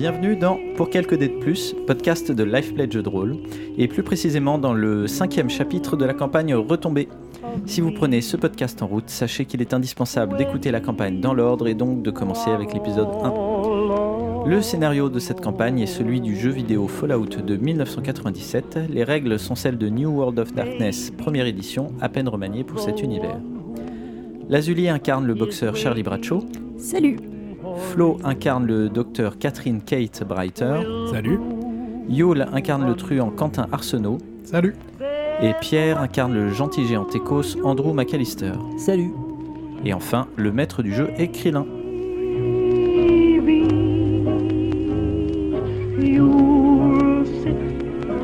[0.00, 3.36] Bienvenue dans Pour quelques dés de plus, podcast de Lifeplay Jeux de rôle,
[3.76, 7.10] et plus précisément dans le cinquième chapitre de la campagne Retombée.
[7.66, 11.34] Si vous prenez ce podcast en route, sachez qu'il est indispensable d'écouter la campagne dans
[11.34, 14.46] l'ordre et donc de commencer avec l'épisode 1.
[14.46, 18.78] Le scénario de cette campagne est celui du jeu vidéo Fallout de 1997.
[18.88, 22.80] Les règles sont celles de New World of Darkness, première édition, à peine remaniée pour
[22.80, 23.38] cet univers.
[24.48, 26.42] Lazuli incarne le boxeur Charlie Bradshaw.
[26.78, 27.19] Salut
[27.88, 30.80] Flo incarne le docteur Catherine Kate Breiter.
[31.10, 31.40] Salut.
[32.08, 34.18] Yule incarne le truand Quentin Arsenault.
[34.44, 34.76] Salut.
[35.42, 38.52] Et Pierre incarne le gentil géant Écosse Andrew McAllister.
[38.78, 39.12] Salut
[39.84, 41.66] Et enfin, le maître du jeu est Krillin.
[45.98, 47.56] You'll sit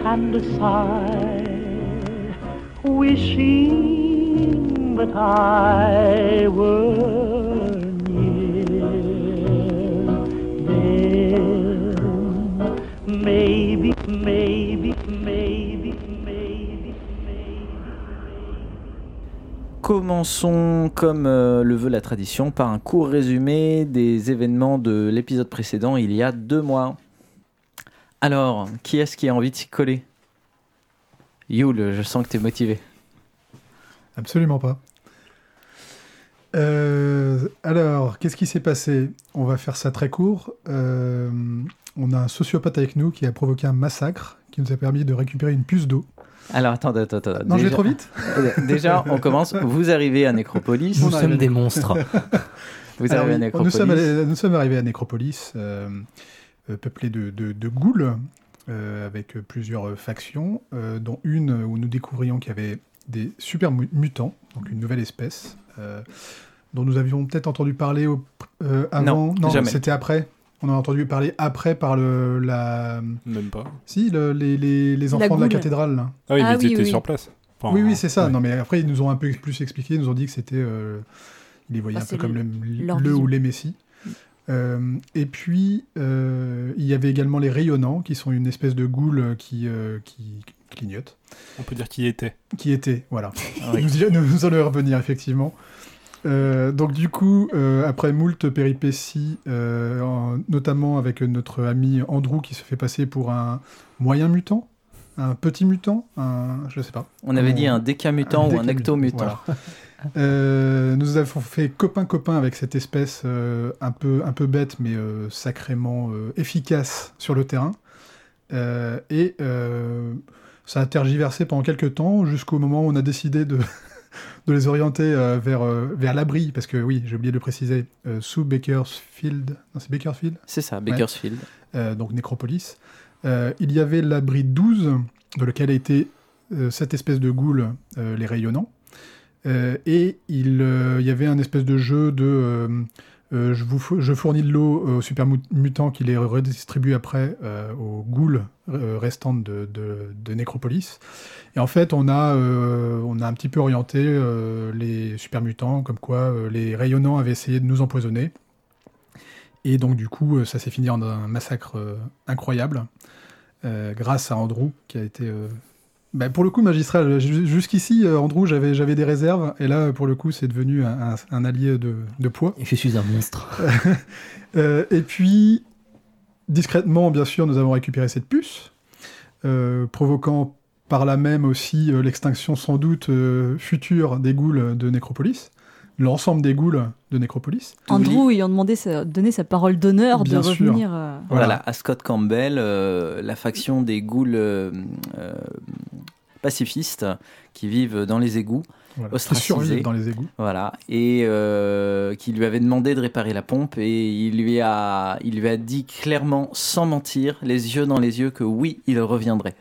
[0.05, 1.43] and sigh,
[2.85, 4.27] wishing
[4.97, 7.76] that I were
[19.87, 25.49] Commençons, comme euh, le veut la tradition, par un court résumé des événements de l'épisode
[25.49, 26.97] précédent il y a deux mois.
[28.21, 30.03] Alors, qui est-ce qui a envie de s'y coller?
[31.49, 32.81] Yule, je sens que tu es motivé.
[34.17, 34.81] Absolument pas.
[36.57, 39.13] Euh, alors, qu'est-ce qui s'est passé?
[39.35, 40.53] On va faire ça très court.
[40.69, 41.31] Euh,
[41.97, 45.05] on a un sociopathe avec nous qui a provoqué un massacre qui nous a permis
[45.05, 46.05] de récupérer une puce d'eau.
[46.53, 47.33] Alors, attends, attends, attends.
[47.47, 48.09] Non, je vais déjà- trop vite
[48.67, 49.55] Déjà, on commence.
[49.55, 51.01] Vous arrivez à Nécropolis.
[51.03, 51.95] Nous sommes des monstres.
[52.99, 53.73] Vous Alors arrivez à Nécropolis.
[53.75, 55.89] nous, sommes allés- nous sommes arrivés à Nécropolis, euh,
[56.71, 58.15] euh, peuplé de, de, de ghouls,
[58.71, 63.71] euh, avec plusieurs factions, euh, dont une où nous découvrions qu'il y avait des super
[63.71, 66.01] mu- mutants, donc une nouvelle espèce, euh,
[66.73, 68.25] dont nous avions peut-être entendu parler au-
[68.65, 69.35] euh, avant.
[69.41, 69.69] Non, jamais.
[69.71, 70.27] c'était après.
[70.63, 73.03] On en a entendu parler après par le, la...
[73.27, 73.65] Même pas.
[73.85, 75.95] Si, le- les, les, les enfants de la cathédrale.
[75.97, 76.13] là.
[76.29, 76.89] Ah oui, Ah mais oui, t'étais oui.
[76.89, 77.31] sur place.
[77.61, 78.27] Enfin, oui, oui, c'est ça.
[78.27, 78.33] ouais.
[78.33, 79.95] Non, mais après, ils nous ont un peu plus expliqué.
[79.95, 80.57] Ils nous ont dit que c'était.
[80.57, 80.99] euh,
[81.71, 83.75] ils les voyaient un peu comme le, ou les messies.
[84.49, 84.79] Euh,
[85.15, 89.35] et puis, euh, il y avait également les rayonnants, qui sont une espèce de goule
[89.39, 90.41] qui, euh, qui
[90.71, 91.17] clignote.
[91.59, 92.37] On peut dire qui était.
[92.57, 93.33] Qui était, voilà.
[93.63, 93.85] Ah oui.
[93.85, 95.53] Nous, nous, nous allons y revenir, effectivement.
[96.27, 102.41] Euh, donc du coup, euh, après moult péripéties, euh, en- notamment avec notre ami Andrew
[102.43, 103.61] qui se fait passer pour un
[104.01, 104.67] moyen mutant,
[105.19, 108.67] un petit mutant, un, je sais pas, On avait On- dit un décamutant ou un
[108.69, 109.39] ectomutant.
[109.47, 109.59] voilà.
[110.97, 114.95] Nous avons fait copain-copain avec cette espèce un, peu, un peu bête, mais
[115.31, 117.73] sacrément efficace sur le terrain.
[118.53, 119.35] Et
[120.67, 123.59] ça a tergiversé pendant quelques temps, jusqu'au moment où on a décidé de,
[124.47, 127.41] de les orienter euh, vers, euh, vers l'abri, parce que oui, j'ai oublié de le
[127.41, 129.57] préciser, euh, sous Bakersfield.
[129.75, 130.37] Non, c'est Bakersfield?
[130.47, 131.39] C'est ça, Bakersfield.
[131.75, 132.79] donc Nécropolis.
[133.25, 134.95] Il y avait l'abri 12,
[135.37, 136.09] dans lequel a été
[136.71, 138.71] cette espèce de goule, les rayonnants.
[139.45, 140.63] Et il
[141.01, 142.87] y avait un espèce de jeu de
[143.33, 148.03] euh, je, fournis de l'eau aux super mu- mutants qui les redistribuent après euh, aux
[148.03, 151.01] ghouls euh, restantes de, Nécropolis.
[151.57, 154.21] Et en fait, on a, on a un petit peu orienté
[154.75, 158.33] les super mutants, comme quoi les rayonnants avaient essayé de nous empoisonner.
[159.65, 161.79] Et donc, du coup, ça s'est fini en un massacre
[162.27, 162.85] incroyable,
[163.65, 165.33] grâce à Andrew, qui a été.
[166.17, 167.21] Bah, pour le coup, magistral.
[167.21, 170.85] Ju- Jusqu'ici, euh, Andrew, j'avais j'avais des réserves, et là, pour le coup, c'est devenu
[170.85, 172.55] un, un- un allié de, de poids.
[172.63, 173.49] Je suis un monstre.
[174.57, 175.65] Euh, et puis,
[176.49, 178.73] discrètement, bien sûr, nous avons récupéré cette puce,
[179.45, 180.57] euh, provoquant
[180.89, 185.51] par là même aussi euh, l'extinction sans doute euh, future des ghouls de Nécropolis,
[185.99, 187.75] l'ensemble des ghouls de Nécropolis.
[187.89, 190.67] Andrew ayant demandé sa, donné sa parole d'honneur de sûr.
[190.69, 190.91] revenir.
[190.95, 194.71] euh, Voilà, à Scott Campbell, euh, la faction des ghouls euh,
[195.19, 195.35] euh,
[196.47, 197.05] pacifistes
[197.55, 198.63] qui vivent dans les égouts,
[198.97, 199.47] Voilà, qui Ostracisé.
[199.47, 200.27] survivent dans les égouts.
[200.39, 205.19] voilà, et euh, qui lui avait demandé de réparer la pompe et il lui a,
[205.25, 209.01] il lui a dit clairement, sans mentir, les yeux dans les yeux, que oui, il
[209.01, 209.55] reviendrait,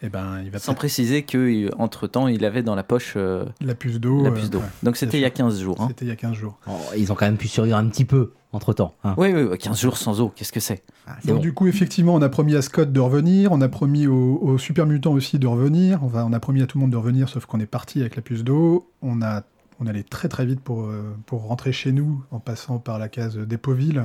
[0.00, 3.44] Et ben, il va sans préciser que entre temps, il avait dans la poche euh,
[3.60, 4.24] la puce d'eau.
[4.26, 5.80] euh, ouais, Donc c'était il y a 15 jours.
[5.80, 5.88] hein.
[5.88, 6.56] C'était il y a 15 jours.
[6.68, 8.94] Oh, ils ont quand même pu survivre un petit peu entre temps.
[9.16, 10.82] Oui, oui, oui, 15 jours sans eau, qu'est-ce que c'est?
[11.06, 11.42] Ah, Donc bon.
[11.42, 14.58] du coup, effectivement, on a promis à Scott de revenir, on a promis aux, aux
[14.58, 17.44] super mutants aussi de revenir, on a promis à tout le monde de revenir, sauf
[17.46, 18.90] qu'on est parti avec la puce d'eau.
[19.02, 19.42] On a,
[19.80, 23.08] on allait très très vite pour, euh, pour rentrer chez nous en passant par la
[23.08, 24.02] case d'Epoville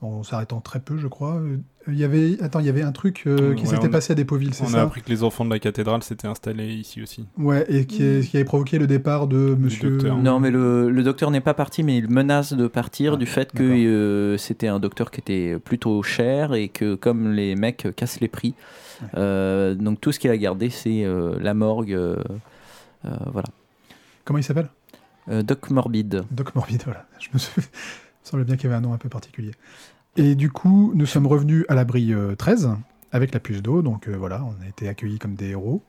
[0.00, 1.36] en s'arrêtant très peu, je crois.
[1.36, 1.56] Euh,
[1.88, 4.14] Il y avait, attends, il y avait un truc euh, qui s'était on- passé à
[4.14, 4.82] Dépoville, c'est On a ça?
[4.82, 7.26] appris que les enfants de la cathédrale s'étaient installés ici aussi.
[7.38, 9.90] Ouais, et qui, est- qui avait provoqué le départ de Monsieur.
[9.92, 10.16] docteur.
[10.18, 13.26] Non, mais le, le docteur n'est pas parti, mais il menace de partir Ah, du
[13.26, 17.88] fait que euh, c'était un docteur qui était plutôt cher et que comme les mecs
[17.96, 18.54] cassent les prix,
[19.00, 19.08] Ouais.
[19.16, 21.92] euh, donc tout ce qu'il a gardé, c'est euh, la morgue.
[21.94, 22.16] euh,
[23.06, 23.48] euh, voilà.
[24.24, 24.68] Comment il s'appelle?
[25.30, 26.22] Euh, Doc Morbid.
[26.30, 27.06] Doc Morbid, voilà.
[27.18, 27.68] Je me souviens-
[28.28, 29.52] il semblait bien qu'il y avait un nom un peu particulier.
[30.18, 32.70] Et du coup, nous sommes revenus à l'abri euh, 13
[33.10, 35.82] avec la puce d'eau, donc euh, voilà, on a été accueillis comme des héros.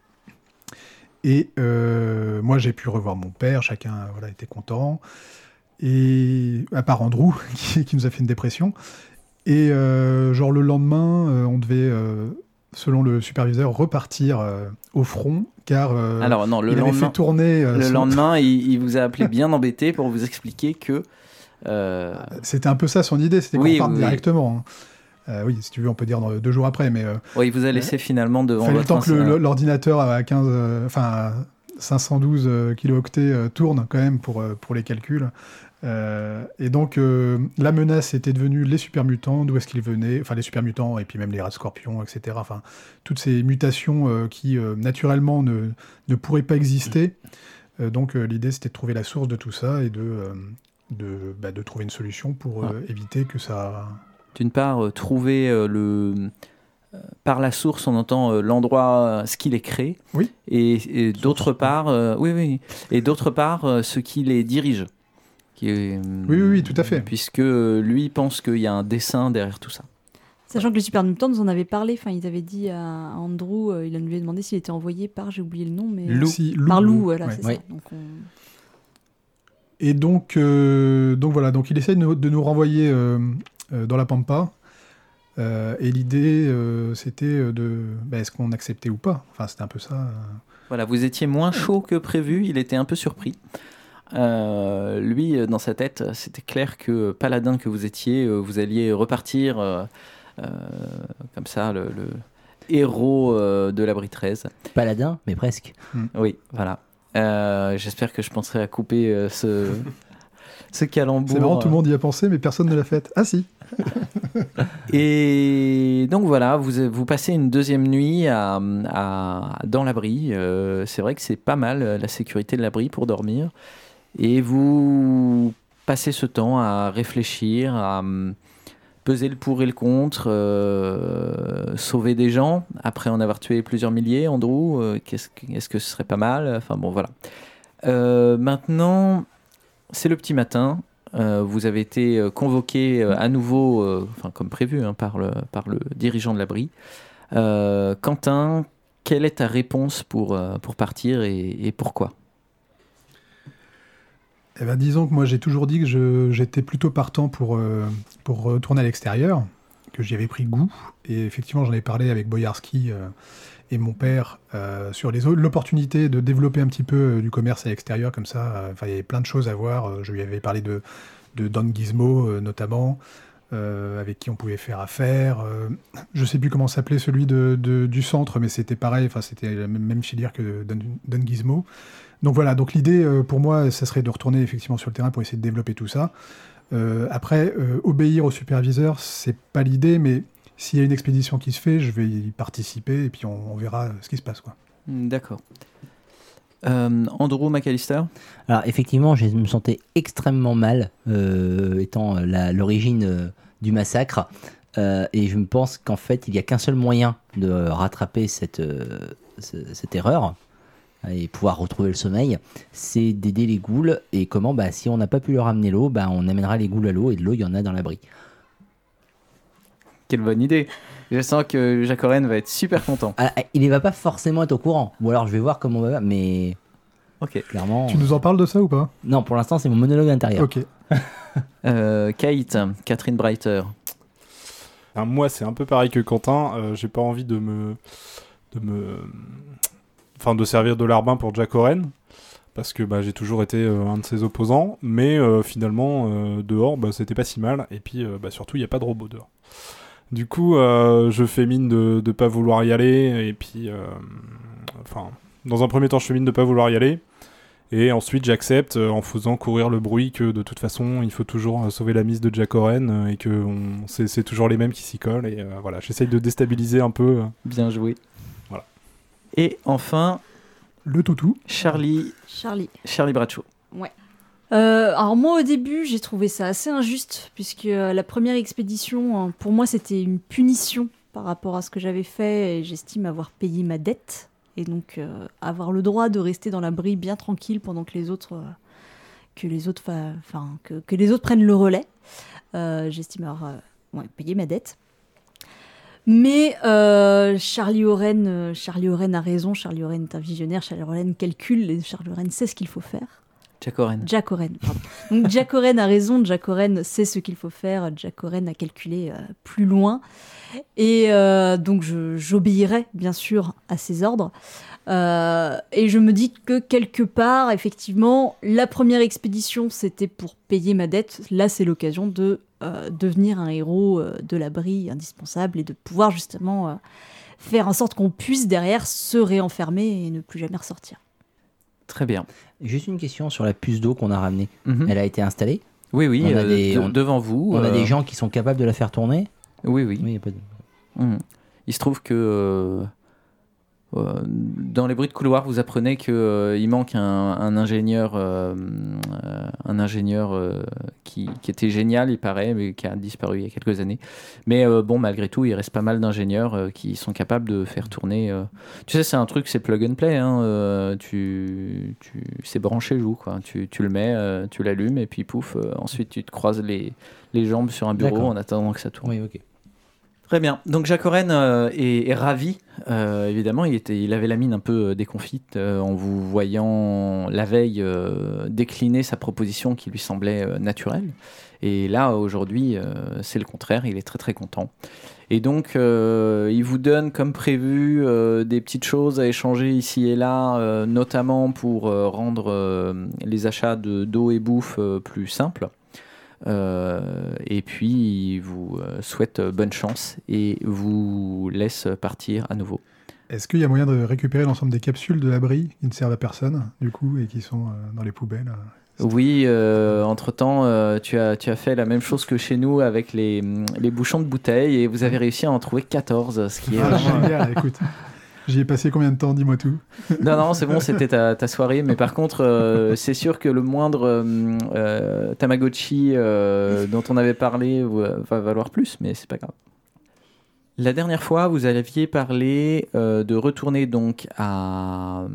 [1.26, 5.02] Et euh, moi, j'ai pu revoir mon père, chacun voilà, était content.
[5.82, 8.74] Et à part Andrew, qui, qui nous a fait une dépression.
[9.46, 12.30] Et euh, genre le lendemain, euh, on devait, euh,
[12.74, 17.08] selon le superviseur, repartir euh, au front, car euh, Alors non, le il avait lendemain,
[17.08, 17.64] fait tourner.
[17.66, 20.94] euh, le son- lendemain il, il vous a appelé bien embêté pour vous expliquer que
[20.94, 21.04] euh,
[22.42, 24.04] C'était un peu ça son idée, c'était qu'on Oui, parte oui, oui.
[24.04, 24.58] directement.
[24.60, 24.72] hein.
[25.28, 27.48] Euh, oui, si tu veux, on peut dire dans- deux jours après, mais euh, ouais,
[27.48, 31.02] il vous a laissé finalement devant fallait le temps que l'ordinateur à 15, euh, enfin
[31.04, 31.34] à
[31.78, 35.30] 512 euh, kilooctets euh, tourne quand même pour, euh, pour les calculs.
[35.86, 40.20] Euh, et donc euh, la menace était devenue les super mutants, d'où est-ce qu'ils venaient,
[40.20, 42.36] enfin les super mutants et puis même les rats scorpions, etc.
[42.40, 42.64] Enfin
[43.04, 45.70] toutes ces mutations euh, qui euh, naturellement ne,
[46.10, 47.14] ne pourraient pas exister.
[47.80, 50.34] Euh, donc euh, l'idée c'était de trouver la source de tout ça et de, euh,
[50.92, 53.88] de, bah, de trouver une solution pour euh, éviter que ça.
[54.36, 56.30] D'une part, euh, trouver euh, le.
[57.24, 59.98] Par la source, on entend euh, l'endroit, ce qui les crée.
[60.16, 60.32] Oui.
[60.48, 62.60] Et, et d'autre part, euh, oui, oui.
[62.90, 64.88] Et d'autre part, euh, ce qui les dirige.
[65.54, 67.02] Qui est, euh, Oui, oui, oui, tout à fait.
[67.02, 69.84] Puisque euh, lui pense qu'il y a un dessin derrière tout ça.
[70.48, 72.80] Sachant que les Super Mutants nous en avaient parlé, enfin ils avaient dit à
[73.16, 76.08] Andrew, euh, il lui avait demandé s'il était envoyé par, j'ai oublié le nom, mais
[76.08, 76.26] Lou.
[76.26, 77.34] Si, par Lou, voilà, ouais.
[77.40, 77.56] c'est Ouais.
[77.58, 77.62] ça.
[77.70, 77.98] Donc on-
[79.80, 83.18] Et donc, euh, donc voilà, donc il essaie de nous, de nous renvoyer euh,
[83.74, 84.52] euh, dans la pampa.
[85.38, 89.24] Euh, et l'idée, euh, c'était de, bah, est-ce qu'on acceptait ou pas?
[89.32, 90.10] Enfin, c'était un peu ça.
[90.68, 93.36] Voilà, vous étiez moins chaud que prévu, il était un peu surpris.
[94.14, 99.60] Euh, lui, dans sa tête, c'était clair que paladin que vous étiez, vous alliez repartir
[99.60, 99.84] euh,
[100.40, 100.48] euh,
[101.36, 102.10] comme ça, le, le
[102.70, 104.44] héros euh, de l'abri 13.
[104.74, 105.74] Paladin, mais presque.
[106.16, 106.80] Oui, voilà.
[107.16, 109.68] Euh, J'espère que je penserai à couper euh, ce,
[110.72, 111.30] ce calembour.
[111.36, 113.12] C'est marrant, tout le monde y a pensé, mais personne ne l'a fait.
[113.16, 113.46] Ah si
[114.94, 120.34] Et donc voilà, vous, vous passez une deuxième nuit à, à- dans l'abri.
[120.34, 123.50] Euh, c'est vrai que c'est pas mal euh, la sécurité de l'abri pour dormir.
[124.18, 125.54] Et vous
[125.86, 128.04] passez ce temps à réfléchir, à
[129.10, 133.90] peser le pour et le contre, euh, sauver des gens après en avoir tué plusieurs
[133.90, 134.28] milliers.
[134.28, 136.56] Andrew, euh, est-ce que ce serait pas mal?
[136.56, 137.10] Enfin bon, voilà.
[137.88, 139.26] Euh, maintenant,
[139.90, 140.82] c'est le petit matin.
[141.14, 146.36] Vous avez été convoqué à nouveau, enfin comme prévu, hein, par, le, par le dirigeant
[146.36, 146.70] de l'abri.
[147.32, 148.68] Quentin,
[149.04, 152.12] quelle est ta réponse pour, pour partir et pourquoi?
[154.62, 157.86] Eh ben, disons que moi, j'ai toujours dit que j'étais plutôt partant pour, euh,
[158.26, 159.46] pour retourner à l'extérieur,
[159.94, 160.72] que j'y avais pris goût.
[161.06, 163.08] Et effectivement, j'en ai parlé avec Boyarski euh,
[163.72, 167.70] et mon père euh, sur les l'opportunité de développer un petit peu du commerce à
[167.70, 168.72] l'extérieur, comme ça.
[168.82, 170.04] il y avait plein de choses à voir.
[170.04, 170.82] Je lui avais parlé de,
[171.38, 173.00] Don Gizmo, notamment.
[173.54, 175.40] avec qui on pouvait faire affaire.
[175.40, 175.70] Euh,
[176.14, 180.04] je sais plus comment s'appelait celui du centre, mais c'était pareil, c'était la même même
[180.04, 181.66] filière que Don, Don Gizmo.
[182.24, 185.10] Donc voilà, donc l'idée euh, pour moi, ça serait de retourner effectivement sur le terrain
[185.12, 186.12] pour essayer de développer tout ça.
[186.74, 190.24] Euh, après, euh, obéir au superviseur, c'est pas l'idée, mais
[190.58, 193.54] s'il y a une expédition qui se fait, je vais y participer et puis on,
[193.54, 194.42] on verra ce qui se passe.
[194.42, 194.56] Quoi.
[194.88, 195.40] Hmm, D'accord.
[196.66, 198.02] Euh, Andrew McAllister?
[198.50, 203.28] Alors effectivement, je me sentais extrêmement mal, euh, étant l'origine euh,
[203.62, 204.28] du massacre.
[204.78, 208.28] Euh, et je me pense qu'en fait, il n'y a qu'un seul moyen de rattraper
[208.28, 209.00] cette, euh,
[209.40, 210.36] ce- cette erreur
[211.08, 212.38] et pouvoir retrouver le sommeil,
[212.72, 213.98] c'est d'aider les ghouls.
[214.12, 216.68] Et comment bah, Si on n'a pas pu leur amener l'eau, bah, on amènera les
[216.68, 218.00] ghouls à l'eau, et de l'eau, il y en a dans l'abri.
[220.08, 220.68] Quelle bonne idée.
[221.12, 223.14] Je sens que Jacques Oren va être super content.
[223.18, 224.94] Ah, ah, il ne va pas forcément être au courant.
[225.02, 226.56] Ou alors je vais voir comment on va, mais
[227.22, 227.44] Ok.
[227.48, 227.88] clairement...
[227.88, 228.90] Tu nous en parles de ça ou pas?
[229.04, 230.44] Non, pour l'instant, c'est mon monologue intérieur.
[230.44, 230.60] Ok.
[231.64, 233.62] Euh, Kate, Catherine Breiter.
[234.96, 236.54] Alors, moi, c'est un peu pareil que Quentin.
[236.56, 237.76] euh, J'ai pas envie de me,
[238.56, 238.98] de me,
[240.20, 241.90] enfin, de servir de larbin pour Jack Oren,
[242.54, 244.78] parce que bah, j'ai toujours été euh, un de ses opposants.
[244.82, 247.68] Mais euh, finalement, euh, dehors, bah, c'était pas si mal.
[247.72, 249.30] Et puis, bah, surtout, il y a pas de robot dehors.
[250.12, 253.28] Du coup, je fais mine de ne pas vouloir y aller.
[253.28, 253.70] Et puis,
[254.82, 255.12] enfin,
[255.46, 257.00] dans un premier temps, je fais mine de pas vouloir y aller.
[257.72, 261.72] Et ensuite, j'accepte en faisant courir le bruit que de toute façon, il faut toujours
[261.72, 263.46] sauver la mise de Jack Oren et que
[263.86, 265.28] c'est toujours les mêmes qui s'y collent.
[265.28, 267.22] Et voilà, j'essaye de déstabiliser un peu.
[267.46, 267.94] Bien joué.
[269.38, 270.20] Et enfin,
[270.86, 271.38] Le toutou.
[271.46, 272.70] Charlie, Charlie.
[272.86, 273.44] Charlie Bradshaw.
[274.52, 279.16] Euh, alors moi au début j'ai trouvé ça assez injuste puisque euh, la première expédition
[279.22, 283.06] hein, pour moi c'était une punition par rapport à ce que j'avais fait et j'estime
[283.06, 287.16] avoir payé ma dette et donc euh, avoir le droit de rester dans l'abri bien
[287.16, 288.42] tranquille pendant que les autres euh,
[289.36, 289.84] que les autres
[290.18, 291.86] enfin que, que les autres prennent le relais
[292.56, 293.58] Euh, j'estime avoir euh,
[293.94, 294.80] ouais, payé ma dette
[296.12, 300.82] mais euh, Charlie Oren euh, Charlie Oren a raison Charlie Oren est un visionnaire Charlie
[300.82, 303.20] Oren calcule et Charlie Oren sait ce qu'il faut faire
[303.62, 304.02] Jack Oren.
[304.06, 304.80] Jack Oren, pardon.
[305.12, 308.54] Donc Jack Oren a raison, Jack Oren sait ce qu'il faut faire, Jack Oren a
[308.54, 310.00] calculé euh, plus loin.
[310.78, 311.84] Et euh, donc
[312.16, 314.32] j'obéirai bien sûr à ses ordres.
[314.88, 320.74] Euh, et je me dis que quelque part, effectivement, la première expédition c'était pour payer
[320.74, 321.22] ma dette.
[321.30, 326.12] Là c'est l'occasion de euh, devenir un héros euh, de l'abri indispensable et de pouvoir
[326.12, 326.74] justement euh,
[327.38, 331.00] faire en sorte qu'on puisse derrière se réenfermer et ne plus jamais ressortir.
[331.88, 332.26] Très bien.
[332.62, 334.48] Juste une question sur la puce d'eau qu'on a ramenée.
[334.66, 334.88] Mhm.
[334.90, 335.62] Elle a été installée.
[335.94, 337.52] Oui, oui, On a des- de- on- devant vous.
[337.54, 339.28] On a des gens qui sont capables de la faire tourner.
[339.64, 340.00] Oui, oui.
[340.04, 340.36] Oui, y a pas de-
[341.04, 341.20] Mhm.
[341.68, 342.82] Il se trouve que
[343.92, 348.54] dans les bruits de couloir, vous apprenez qu'il manque un, un ingénieur, euh,
[349.24, 350.62] euh, un ingénieur euh,
[351.04, 353.98] qui, qui était génial, il paraît, mais qui a disparu il y a quelques années.
[354.46, 357.66] Mais euh, bon, malgré tout, il reste pas mal d'ingénieurs euh, qui sont capables de
[357.66, 358.30] faire tourner.
[358.30, 358.44] euh,
[358.86, 360.18] Tu sais, c'est un truc, c'est plug and play.
[360.18, 363.40] hein, euh, tu, tu, c'est branché joue quoi.
[363.44, 365.56] Tu, tu le mets, euh, tu l'allumes et puis pouf.
[365.56, 366.94] euh, ensuite, tu te croises les,
[367.34, 369.10] les jambes sur un bureau en attendant que ça tourne.
[369.12, 369.42] Oui, ok.
[370.30, 370.60] Très bien.
[370.68, 372.60] Donc Jacques Oren euh, est, ravi.
[372.88, 377.28] Euh, évidemment, il, était, il avait la mine un peu euh, déconfite en vous voyant
[377.32, 377.84] la veille
[378.48, 381.10] décliner sa proposition qui lui semblait naturelle.
[381.64, 382.78] Et là, aujourd'hui,
[383.24, 383.88] c'est le contraire.
[383.88, 384.70] Il est très très content.
[385.32, 388.06] Et donc, il vous donne, comme prévu,
[388.46, 392.96] des petites choses à échanger ici et là, notamment pour rendre
[393.26, 395.70] les achats de d'eau et bouffe plus simples.
[396.48, 402.56] Euh, et puis, il vous euh, souhaite euh, bonne chance et vous laisse partir à
[402.56, 402.80] nouveau.
[403.30, 406.14] Est-ce qu'il y a moyen de récupérer l'ensemble des capsules de l'abri qui ne servent
[406.14, 408.52] à personne, du coup, et qui sont dans les poubelles
[409.00, 412.80] Oui, euh, entre-temps, euh, tu, as, tu as fait la même chose que chez nous
[412.82, 413.44] avec les,
[413.78, 416.82] les bouchons de bouteilles et vous avez réussi à en trouver 14, ce qui est
[416.82, 417.78] Ah, génial, écoute.
[418.50, 419.78] J'y ai passé combien de temps, dis-moi tout.
[420.24, 421.84] Non, non, c'est bon, c'était ta, soirée.
[421.84, 426.14] Mais par contre, euh, c'est sûr que le moindre euh, euh, Tamagotchi
[426.92, 429.54] dont on avait parlé va, va valoir plus, mais c'est pas grave.
[430.80, 435.26] La dernière fois, vous aviez parlé de retourner donc à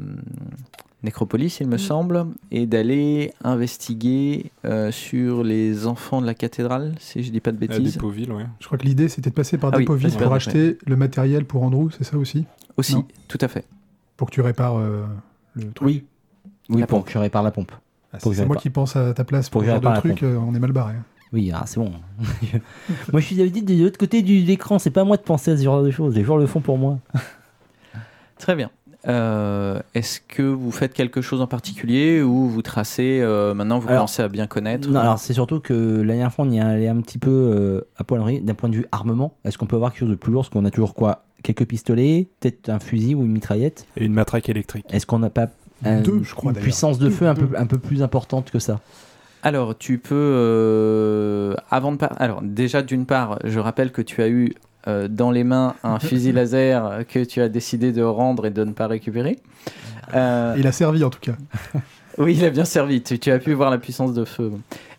[1.04, 1.78] Nécropolis, il me Mhm.
[1.78, 7.52] semble, et d'aller investiguer euh, sur les enfants de la cathédrale, si je dis pas
[7.52, 7.94] de À bêtises.
[7.94, 8.46] Dépoville, ouais.
[8.58, 11.62] Je crois que l'idée, c'était de passer par Ah oui, pour acheter le matériel pour
[11.62, 12.46] Andrew, c'est ça aussi?
[12.78, 13.06] Aussi, Non?
[13.28, 13.64] tout à fait.
[14.16, 15.04] Pour que tu répares euh,
[15.54, 15.86] le truc?
[15.86, 16.04] Oui.
[16.70, 17.06] Oui, La pour pompe.
[17.06, 17.72] que je répare la pompe.
[18.12, 20.54] Ah, c'est moi qui pense à ta place pour je genre de truc, euh, on
[20.54, 20.94] est mal barré.
[20.94, 21.04] hein.
[21.34, 21.92] Oui, ah, c'est bon.
[23.12, 24.78] moi, je suis d'habitude de l'autre côté du l'écran.
[24.78, 26.14] C'est pas à moi de penser à ce genre de choses.
[26.14, 26.98] Les joueurs le font pour moi.
[28.38, 28.70] Très bien.
[29.06, 33.88] Euh, Est-ce que vous faites quelque chose en particulier ou vous tracez euh, maintenant vous
[33.88, 36.56] Alors- commencez à bien connaître Non, alors c'est surtout que la dernière fois, on y
[36.58, 39.34] est allé un petit peu euh, à poilerie d'un point de vue armement.
[39.44, 40.42] Est-ce qu'on peut avoir quelque chose de plus lourd?
[40.44, 43.86] Parce qu'on a toujours quoi Quelques pistolets, peut-être un fusil ou une mitraillette?
[43.98, 44.86] Et une matraque électrique.
[44.90, 45.48] Est-ce qu'on n'a pas
[45.82, 47.56] Deux, je crois, une puissance de Deux, feu un peu, deux.
[47.58, 48.80] un peu plus importante que ça?
[49.42, 54.22] Alors tu peux euh, avant de par- alors déjà d'une part je rappelle que tu
[54.22, 54.54] as eu
[54.86, 58.64] euh, dans les mains un fusil laser que tu as décidé de rendre et de
[58.64, 59.38] ne pas récupérer.
[60.14, 61.34] Euh, Il a servi en tout cas.
[62.16, 63.02] Oui, il a bien servi.
[63.02, 64.52] Tu, tu as pu voir la puissance de feu.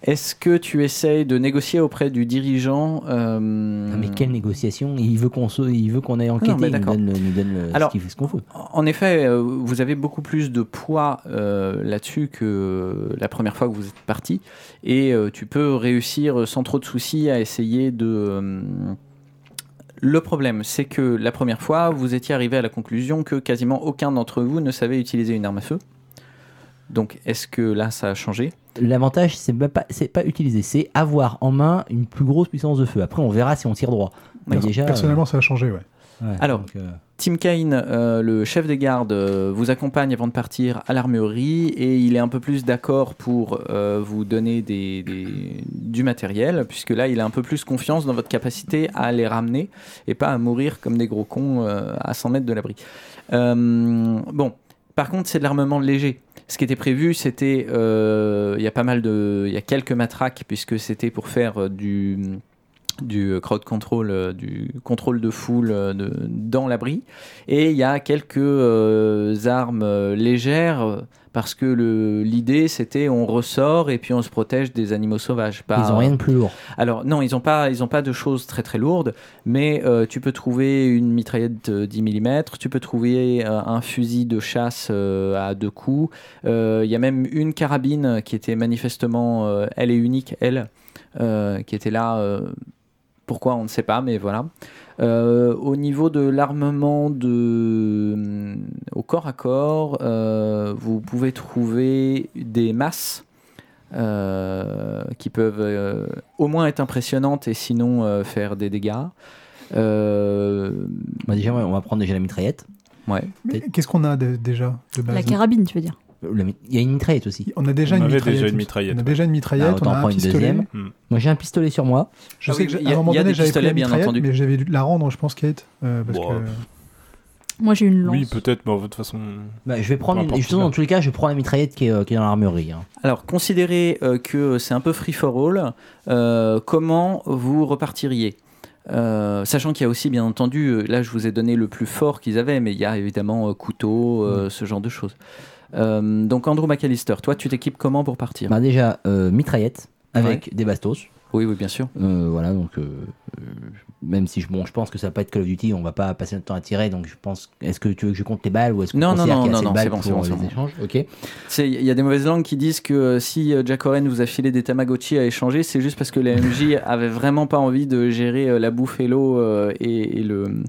[0.03, 4.95] Est-ce que tu essayes de négocier auprès du dirigeant euh, Ah, Mais quelle négociation?
[4.97, 6.55] Il veut qu'on se- il veut qu'on aille enquêter.
[6.59, 6.95] mais il nous d'accord.
[6.95, 8.41] donne, nous donne le- Alors- ce qu'il fait- ce qu'on veut.
[8.53, 13.73] En effet, vous avez beaucoup plus de poids euh, là-dessus que la première fois que
[13.73, 14.41] vous êtes parti.
[14.83, 18.61] Et euh, tu peux réussir sans trop de soucis à essayer de...
[20.05, 23.35] euh, le problème, c'est que la première fois, vous étiez arrivé à la conclusion que
[23.35, 25.79] quasiment aucun d'entre vous ne savait utiliser une arme à feu.
[26.89, 28.53] Donc, est-ce que là, ça a changé?
[28.79, 32.85] L'avantage, c'est pas, c'est pas utiliser, c'est avoir en main une plus grosse puissance de
[32.85, 33.01] feu.
[33.01, 34.11] Après, on verra si on tire droit.
[34.47, 35.79] Mais déjà, euh, Personnellement, ça a changé, ouais.
[36.21, 40.27] ouais, Alors, donc, euh, Tim Kane, euh, le chef des gardes, euh, vous accompagne avant
[40.27, 44.61] de partir à l'armurerie et il est un peu plus d'accord pour euh, vous donner
[44.61, 49.27] du matériel, puisque là, il a un peu plus confiance dans votre capacité à les
[49.27, 49.69] ramener
[50.07, 52.75] et pas à mourir comme des gros cons euh, à 100 mètres de l'abri.
[53.31, 54.53] Bon,
[54.95, 56.19] par contre, c'est de l'armement léger.
[56.49, 59.93] ce qui était prévu, c'était, il y a pas mal de, il y a quelques
[59.93, 62.39] matraques puisque c'était pour faire du
[63.01, 67.03] du crowd control, euh, du contrôle de foule euh, de- dans l'abri.
[67.47, 71.01] Et il y a quelques euh, armes euh, légères euh,
[71.33, 71.65] parce que
[72.23, 75.63] l'idée c'était on ressort et puis on se protège des animaux sauvages.
[75.67, 76.51] Ils ont rien de plus lourd.
[76.77, 79.13] alors non, ils n'ont pas, ils ont pas de choses très très lourdes,
[79.45, 83.81] mais euh, tu peux trouver une mitraillette de 10 mm, tu peux trouver euh, un
[83.81, 86.15] fusil de chasse euh, à deux coups.
[86.45, 90.69] Euh, Il y a même une carabine qui était manifestement, euh, elle est unique, elle,
[91.19, 92.17] euh, qui était là.
[93.25, 94.45] Euh, pourquoi on ne sait pas, mais voilà.
[95.01, 98.55] Euh, au niveau de l'armement de
[98.93, 103.25] au corps à corps, euh, vous pouvez trouver des masses
[103.93, 108.93] euh, qui peuvent euh, au moins être impressionnantes et sinon euh, faire des dégâts.
[109.75, 110.71] Euh,
[111.27, 112.65] Bah, déjà, ouais, on va prendre déjà la mitraillette.
[113.07, 113.23] ouais.
[113.73, 115.15] Qu'est-ce qu'on a de- déjà de base?
[115.15, 115.97] La carabine, tu veux dire?
[115.99, 117.53] Euh, Il y a une mitraillette aussi.
[117.55, 118.25] On a déjà On une mitraillette.
[118.25, 119.03] déjà une il me- mitraillette, On a ouais.
[119.05, 120.33] déjà une mitraillette, Ah, on a un prendre une pistolet.
[120.33, 120.65] deuxième.
[121.09, 122.09] Moi, j'ai un pistolet sur moi.
[122.39, 123.61] Je Ah sais oui, que j'ai- il y à a- un moment donné, j'avais pris
[123.61, 124.21] bien mitraillette, entendu.
[124.21, 125.65] mais j'avais dû la rendre, je pense, Kate.
[125.83, 126.23] euh, parce que...
[127.61, 128.13] Moi, j'ai une lance.
[128.15, 129.17] Oui, peut-être, mais de toute façon.
[129.65, 130.35] Bah, je vais prendre une...
[130.35, 132.23] Justement, dans tous les cas, je prends la mitraillette qui est, euh, qui est dans
[132.23, 132.73] l'armurerie.
[132.73, 132.81] hein.
[133.01, 135.73] Alors, considérez euh, que c'est un peu free for all.
[136.09, 138.35] euh, comment vous repartiriez?
[138.91, 141.87] Euh, sachant qu'il y a aussi, bien entendu, là je vous ai donné le plus
[141.87, 145.15] fort qu'ils avaient, mais il y a évidemment euh, couteau, euh, ce genre de choses.
[145.75, 148.49] Euh, donc Andrew McAllister, toi tu t'équipes comment pour partir?
[148.49, 151.07] Bah, déjà, euh, mitraillette avec des bastos.
[151.33, 151.89] Oui, oui, bien sûr.
[151.99, 152.85] Euh, voilà, donc euh,
[154.01, 155.81] même si je, bon, je pense que ça va pas être Call of Duty, on
[155.81, 157.49] va pas passer notre temps à tirer, donc je pense.
[157.61, 159.47] Est-ce que tu veux que je compte les balles ou est-ce que Non, non, non,
[159.47, 160.47] non, non, c'est bon, c'est bon, les bon.
[160.47, 160.71] échanges?
[160.81, 160.97] Ok.
[161.49, 164.25] C'est- Il y a des mauvaises langues qui disent que si Jack Oren vous a
[164.25, 167.87] filé des Tamagotchi à échanger, c'est juste parce que la MJ avait vraiment pas envie
[167.87, 169.41] de gérer la bouffe et l'eau
[169.81, 170.63] et, et le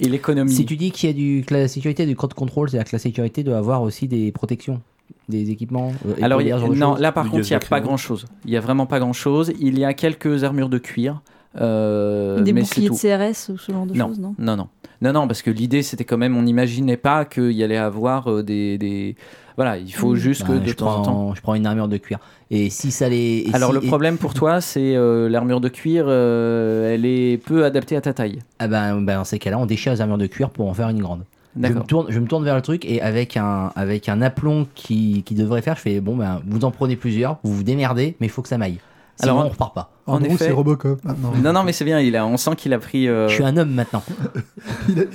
[0.00, 0.52] et l'économie.
[0.52, 2.96] Si tu dis qu'il y a du, que la sécurité du crowd control, c'est-à-dire que
[2.96, 4.80] la sécurité doit avoir aussi des protections,
[5.28, 5.92] des équipements.
[6.06, 7.66] euh, Alors, il y épaulières, a- non, là par Du contre, il n'y a pas
[7.76, 7.86] lacrymo.
[7.88, 8.26] grand chose.
[8.44, 9.52] Il y a vraiment pas grand chose.
[9.60, 11.20] Il y a quelques armures de cuir.
[11.60, 12.94] euh, Des mais boucliers de.
[12.94, 14.08] CRS ou ce genre de Non.
[14.08, 14.34] choses, non?
[14.38, 14.68] Non, non.
[15.00, 18.30] Non, non, parce que l'idée, c'était quand même, on n'imaginait pas qu'il y allait avoir
[18.30, 19.16] euh, des, des-
[19.58, 20.16] Voilà, il faut Mm.
[20.16, 21.02] juste que Bah, de je, temps en temps.
[21.12, 22.18] prends, je prends une armure de cuir.
[22.50, 23.44] Et si ça les.
[23.46, 27.04] et Alors, si- le et- problème pour toi, c'est euh, l'armure de cuir, euh, elle
[27.04, 28.38] est peu adaptée à ta taille.
[28.60, 30.88] Ah ben, ben, dans ces cas-là, on déchire les armures de cuir pour en faire
[30.88, 31.24] une grande.
[31.56, 31.86] Je me, D'accord.
[31.88, 35.34] tourne, je me tourne vers le truc et avec un, avec un aplomb qui, qui
[35.34, 38.30] devrait faire, je fais bon, ben, vous en prenez plusieurs, vous vous démerdez, mais il
[38.30, 38.78] faut que ça maille.
[39.20, 39.90] Sinon, Alors, on repart pas.
[40.06, 41.32] En En gros, effet- c'est Robocop maintenant.
[41.42, 43.08] Non, non, mais c'est bien, il a, on sent qu'il a pris.
[43.08, 44.04] euh, Je suis un homme maintenant.
[44.88, 45.08] Il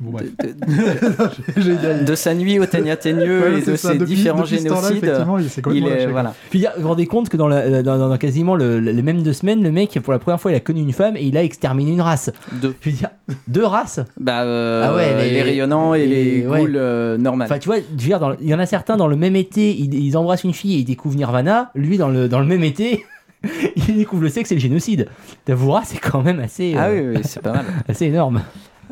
[0.00, 0.28] Bon, bref.
[2.06, 5.12] de, sa nuit au Ténia Teigneux Ouais, et de ça, ses depuis- différents depuis génocides.
[5.66, 6.34] il Il est, voilà.
[6.50, 9.02] Puis vous vous rendez compte que dans, la- dans, dans- dans quasiment le, le- les
[9.02, 11.22] mêmes deux semaines, le mec, pour la première fois, il a connu une femme et
[11.24, 12.30] il a exterminé une race.
[12.62, 12.74] Deux.
[12.80, 13.10] Je veux dire,
[13.46, 16.60] deux races Bah, euh, Ah ouais, les, les- rayonnants et les les- ouais.
[16.60, 17.46] ghouls euh, normales.
[17.50, 19.36] Enfin, tu vois, je veux dire, dans il y en a certains dans le même
[19.36, 21.70] été, ils, ils embrassent une fille et ils découvrent Nirvana.
[21.74, 23.04] Lui, dans le, dans le même été,
[23.88, 25.08] il découvre le sexe et le génocide.
[25.44, 27.64] T'avoueras, c'est quand même assez, ah euh, oui, oui, c'est pas mal.
[27.88, 28.40] assez énorme.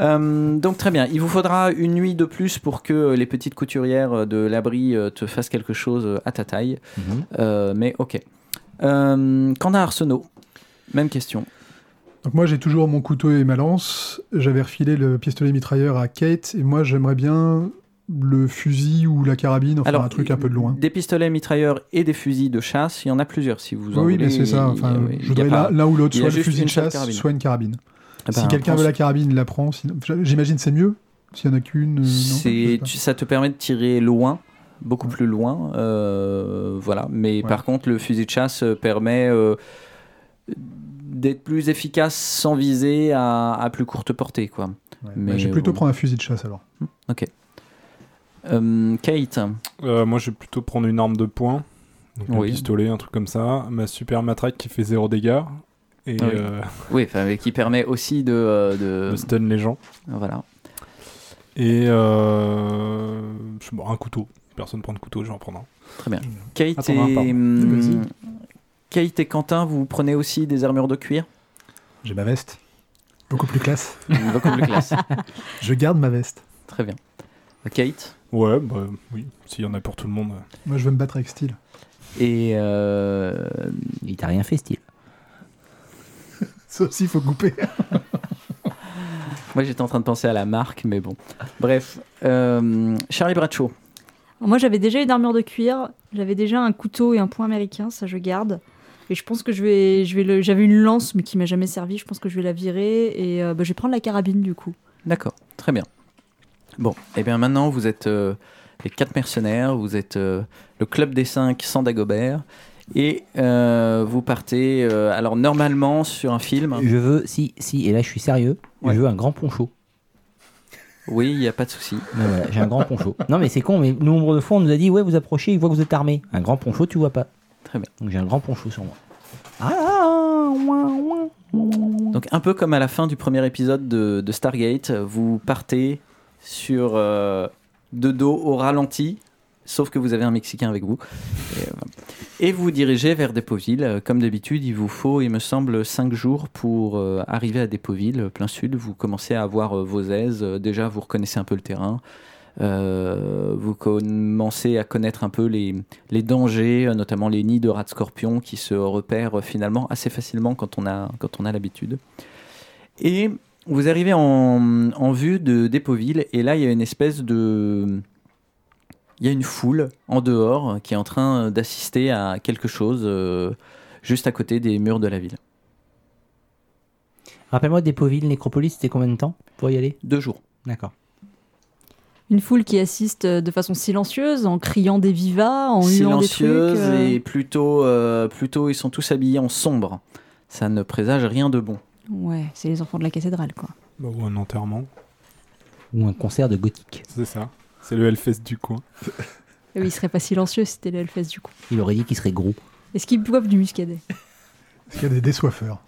[0.00, 3.54] Euh, donc très bien, il vous faudra une nuit de plus pour que les petites
[3.54, 6.78] couturières de l'abri euh, te fassent quelque chose à ta taille.
[7.38, 8.20] Euh, mais ok.
[8.82, 10.24] Euh, Qu'en a Arsenault?
[10.94, 11.44] Même question.
[12.24, 14.20] Donc moi j'ai toujours mon couteau et ma lance.
[14.32, 17.70] J'avais refilé le pistolet mitrailleur à Kate et moi j'aimerais bien
[18.08, 20.74] le fusil ou la carabine, enfin un truc un peu de loin.
[20.78, 23.98] Des pistolets mitrailleurs et des fusils de chasse, il y en a plusieurs si vous
[23.98, 24.26] en oui, voulez.
[24.26, 24.68] mais c'est ça.
[24.68, 27.14] Enfin, je voudrais l'un ou l'autre, soit le fusil de chasse, carabine.
[27.14, 27.76] soit une carabine.
[28.26, 29.72] Ah si ben, quelqu'un veut la carabine, il la prend.
[29.72, 30.94] sinon- J'imagine c'est mieux.
[31.34, 32.00] S'il y en a qu'une.
[32.00, 32.02] euh,
[32.84, 34.38] je ça te permet de tirer loin,
[34.80, 37.06] beaucoup plus loin, euh, voilà.
[37.10, 37.48] Mais Ouais.
[37.48, 39.56] par contre, le fusil de chasse euh, permet euh,
[40.56, 44.66] d'être plus efficace sans viser à, à plus courte portée, quoi.
[45.04, 45.12] Ouais.
[45.16, 46.60] mais, Ouais, J'ai plutôt euh, prendre un fusil de chasse alors.
[48.50, 49.38] Euh, Kate,
[49.82, 51.62] Euh, moi, je vais plutôt prendre une arme de poing.
[52.16, 52.48] Donc Oui.
[52.48, 53.66] un pistolet, un truc comme ça.
[53.70, 55.42] Ma super matraque qui fait zéro dégâts.
[56.06, 56.32] Et Ah oui.
[56.36, 58.76] euh, oui, enfin, mais qui permet aussi de, euh,
[59.08, 59.76] de- de stun les gens.
[60.06, 60.42] voilà.
[61.56, 63.20] Et euh,
[63.86, 64.28] un couteau.
[64.56, 65.64] Personne prend de couteau, je vais en prendre un.
[65.98, 66.20] Très bien.
[66.54, 68.02] Kate Attends, un, et hum.
[68.90, 71.24] Kate et Quentin, vous prenez aussi des armures de cuir,
[72.04, 72.58] J'ai ma veste.
[73.30, 73.98] Beaucoup plus classe.
[74.32, 74.94] beaucoup plus classe.
[75.60, 76.42] Je garde ma veste.
[76.66, 76.94] Très bien.
[77.72, 78.14] Kate?
[78.32, 80.32] Ouais, bah oui, s'il y en a pour tout le monde.
[80.64, 81.54] Moi je veux me battre avec style.
[82.18, 83.48] et euh,
[84.06, 84.78] Il t'a rien fait, style.
[86.78, 87.54] Ça aussi il faut couper.
[89.56, 91.16] moi j'étais en train de penser à la marque, mais bon.
[91.58, 93.72] Bref, euh, Charlie Bradshaw.
[94.40, 97.90] Moi, j'avais déjà une armure de cuir, j'avais déjà un couteau et un poing américain,
[97.90, 98.60] ça je garde.
[99.10, 101.46] Et je pense que je vais, je vais le, j'avais une lance mais qui m'a
[101.46, 101.98] jamais servi.
[101.98, 104.40] Je pense que je vais la virer et euh, bah, je vais prendre la carabine
[104.40, 104.72] du coup.
[105.04, 105.82] D'accord, très bien.
[106.78, 108.34] Bon, et bien maintenant vous êtes euh,
[108.84, 110.42] les quatre mercenaires, vous êtes euh,
[110.78, 112.44] le club des cinq sans Dagobert,
[112.94, 117.92] et euh, vous partez, euh, alors normalement sur un film, Je veux, si, si, et
[117.92, 118.94] là je suis sérieux, Ouais.
[118.94, 119.70] je veux un grand poncho.
[121.08, 121.96] oui, il n'y a pas de souci.
[122.14, 123.16] Voilà, j'ai un grand poncho.
[123.28, 125.52] Non mais c'est con, mais nombre de fois on nous a dit ouais vous approchez,
[125.52, 126.22] il voit que vous êtes armé.
[126.32, 127.26] Un grand poncho tu vois pas.
[127.64, 127.88] Très bien.
[128.00, 128.94] Donc j'ai un grand poncho sur moi.
[129.60, 132.10] Ah, ouin, ouin, ouin.
[132.12, 136.00] Donc un peu comme à la fin du premier épisode de, de Stargate, vous partez
[136.40, 137.48] sur euh,
[137.92, 139.18] de dos au ralenti,
[139.68, 140.98] sauf que vous avez un Mexicain avec vous.
[141.56, 141.72] Et, euh,
[142.40, 143.82] et vous dirigez vers Dépoville.
[143.82, 147.66] Euh, Comme d'habitude, il vous faut, il me semble, 5 jours pour euh, arriver à
[147.66, 148.76] Dépoville, euh, plein sud.
[148.76, 150.42] Vous commencez à avoir vos aises.
[150.42, 152.00] Déjà, vous reconnaissez un peu le terrain.
[152.60, 155.74] Vous commencez à connaître un peu les,
[156.22, 160.76] dangers, notamment les nids de rats de scorpions qui se repèrent finalement assez facilement quand
[160.76, 161.98] on a, quand on a l'habitude.
[163.00, 163.30] Et
[163.66, 168.00] vous arrivez en, vue de Dépoville, et là il y a une espèce de.
[169.20, 172.68] Il y a une foule en dehors euh, qui est en train d'assister à quelque
[172.68, 173.52] chose euh,
[174.02, 175.36] juste à côté des murs de la ville.
[177.50, 179.96] Rappelle-moi Dépoville, Nécropolis, c'était combien de temps pour y aller?
[180.02, 180.40] Deux jours.
[180.66, 180.92] D'accord.
[182.30, 186.28] Une foule qui assiste euh, de façon silencieuse, en criant des vivas, en huant des
[186.28, 186.36] trucs.
[186.36, 187.08] Silencieuse euh.
[187.08, 190.00] et plutôt, euh, plutôt ils sont tous habillés en sombre.
[190.48, 191.78] Ça ne présage rien de bon.
[192.10, 193.70] Ouais, c'est les enfants de la cathédrale, quoi.
[193.98, 194.84] Bah, ou un enterrement.
[195.94, 197.02] Ou un concert de gothique.
[197.08, 197.48] C'est ça.
[197.88, 198.76] C'est le Hellfest du coin.
[199.74, 201.52] Et oui, il serait pas silencieux si c'était le Hellfest du coup.
[201.70, 202.54] Il aurait dit qu'il serait gros.
[202.94, 203.98] Est-ce qu'ils boivent du muscadet?
[204.10, 205.78] Est-ce qu'il y a des désoiffeurs?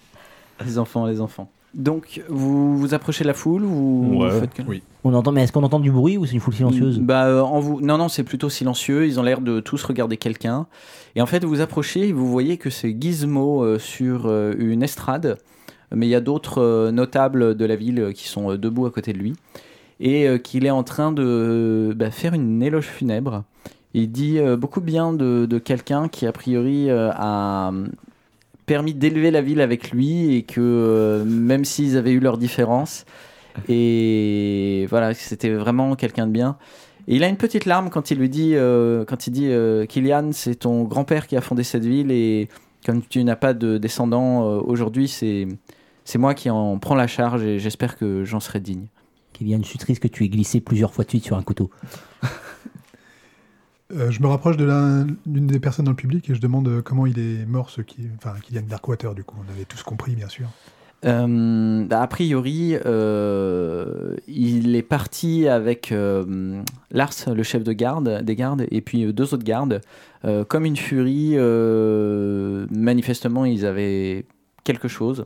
[0.64, 1.50] Les enfants, les enfants.
[1.74, 4.82] Donc, vous vous approchez de la foule ou Ouais, vous faites que- oui.
[5.04, 6.98] On entend, mais est-ce qu'on entend du bruit ou c'est une foule silencieuse?
[6.98, 7.80] Bah, euh, en vous...
[7.80, 9.06] Non, non, c'est plutôt silencieux.
[9.06, 10.66] Ils ont l'air de tous regarder quelqu'un.
[11.16, 14.82] Et en fait, vous approchez et vous voyez que c'est Gizmo euh, sur euh, une
[14.82, 15.38] estrade.
[15.94, 18.90] Mais il y a d'autres euh, notables de la ville qui sont euh, debout à
[18.90, 19.34] côté de lui.
[20.00, 23.44] Et euh, qu'il est en train de bah, faire une éloge funèbre.
[23.92, 27.72] Il dit euh, beaucoup bien de, quelqu'un qui, a priori, euh, a
[28.66, 33.04] permis d'élever la ville avec lui et que même s'ils avaient eu leurs différences,
[33.68, 36.56] et voilà, c'était vraiment quelqu'un de bien.
[37.08, 39.50] Et il a une petite larme quand il lui dit, euh, quand il dit,
[40.32, 42.48] c'est ton grand-père qui a fondé cette ville et
[42.86, 45.48] comme tu n'as pas de descendants aujourd'hui, c'est
[46.16, 48.86] moi qui en prends la charge et j'espère que j'en serai digne.
[49.40, 51.70] Kylian, je suis triste que tu aies glissé plusieurs fois de suite sur un couteau.
[53.92, 56.80] Euh, je me rapproche de d'une des personnes dans le public et je demande euh,
[56.80, 59.34] comment il est mort, ce qui, enfin, Kylian Darkwater, du coup.
[59.44, 60.46] On avait tous compris, bien sûr.
[61.04, 68.36] Euh, a priori, euh, il est parti avec euh, Lars, le chef de garde, des
[68.36, 69.80] gardes, et puis deux autres gardes.
[70.24, 74.24] Euh, comme une furie, euh, manifestement, ils avaient
[74.62, 75.24] quelque chose.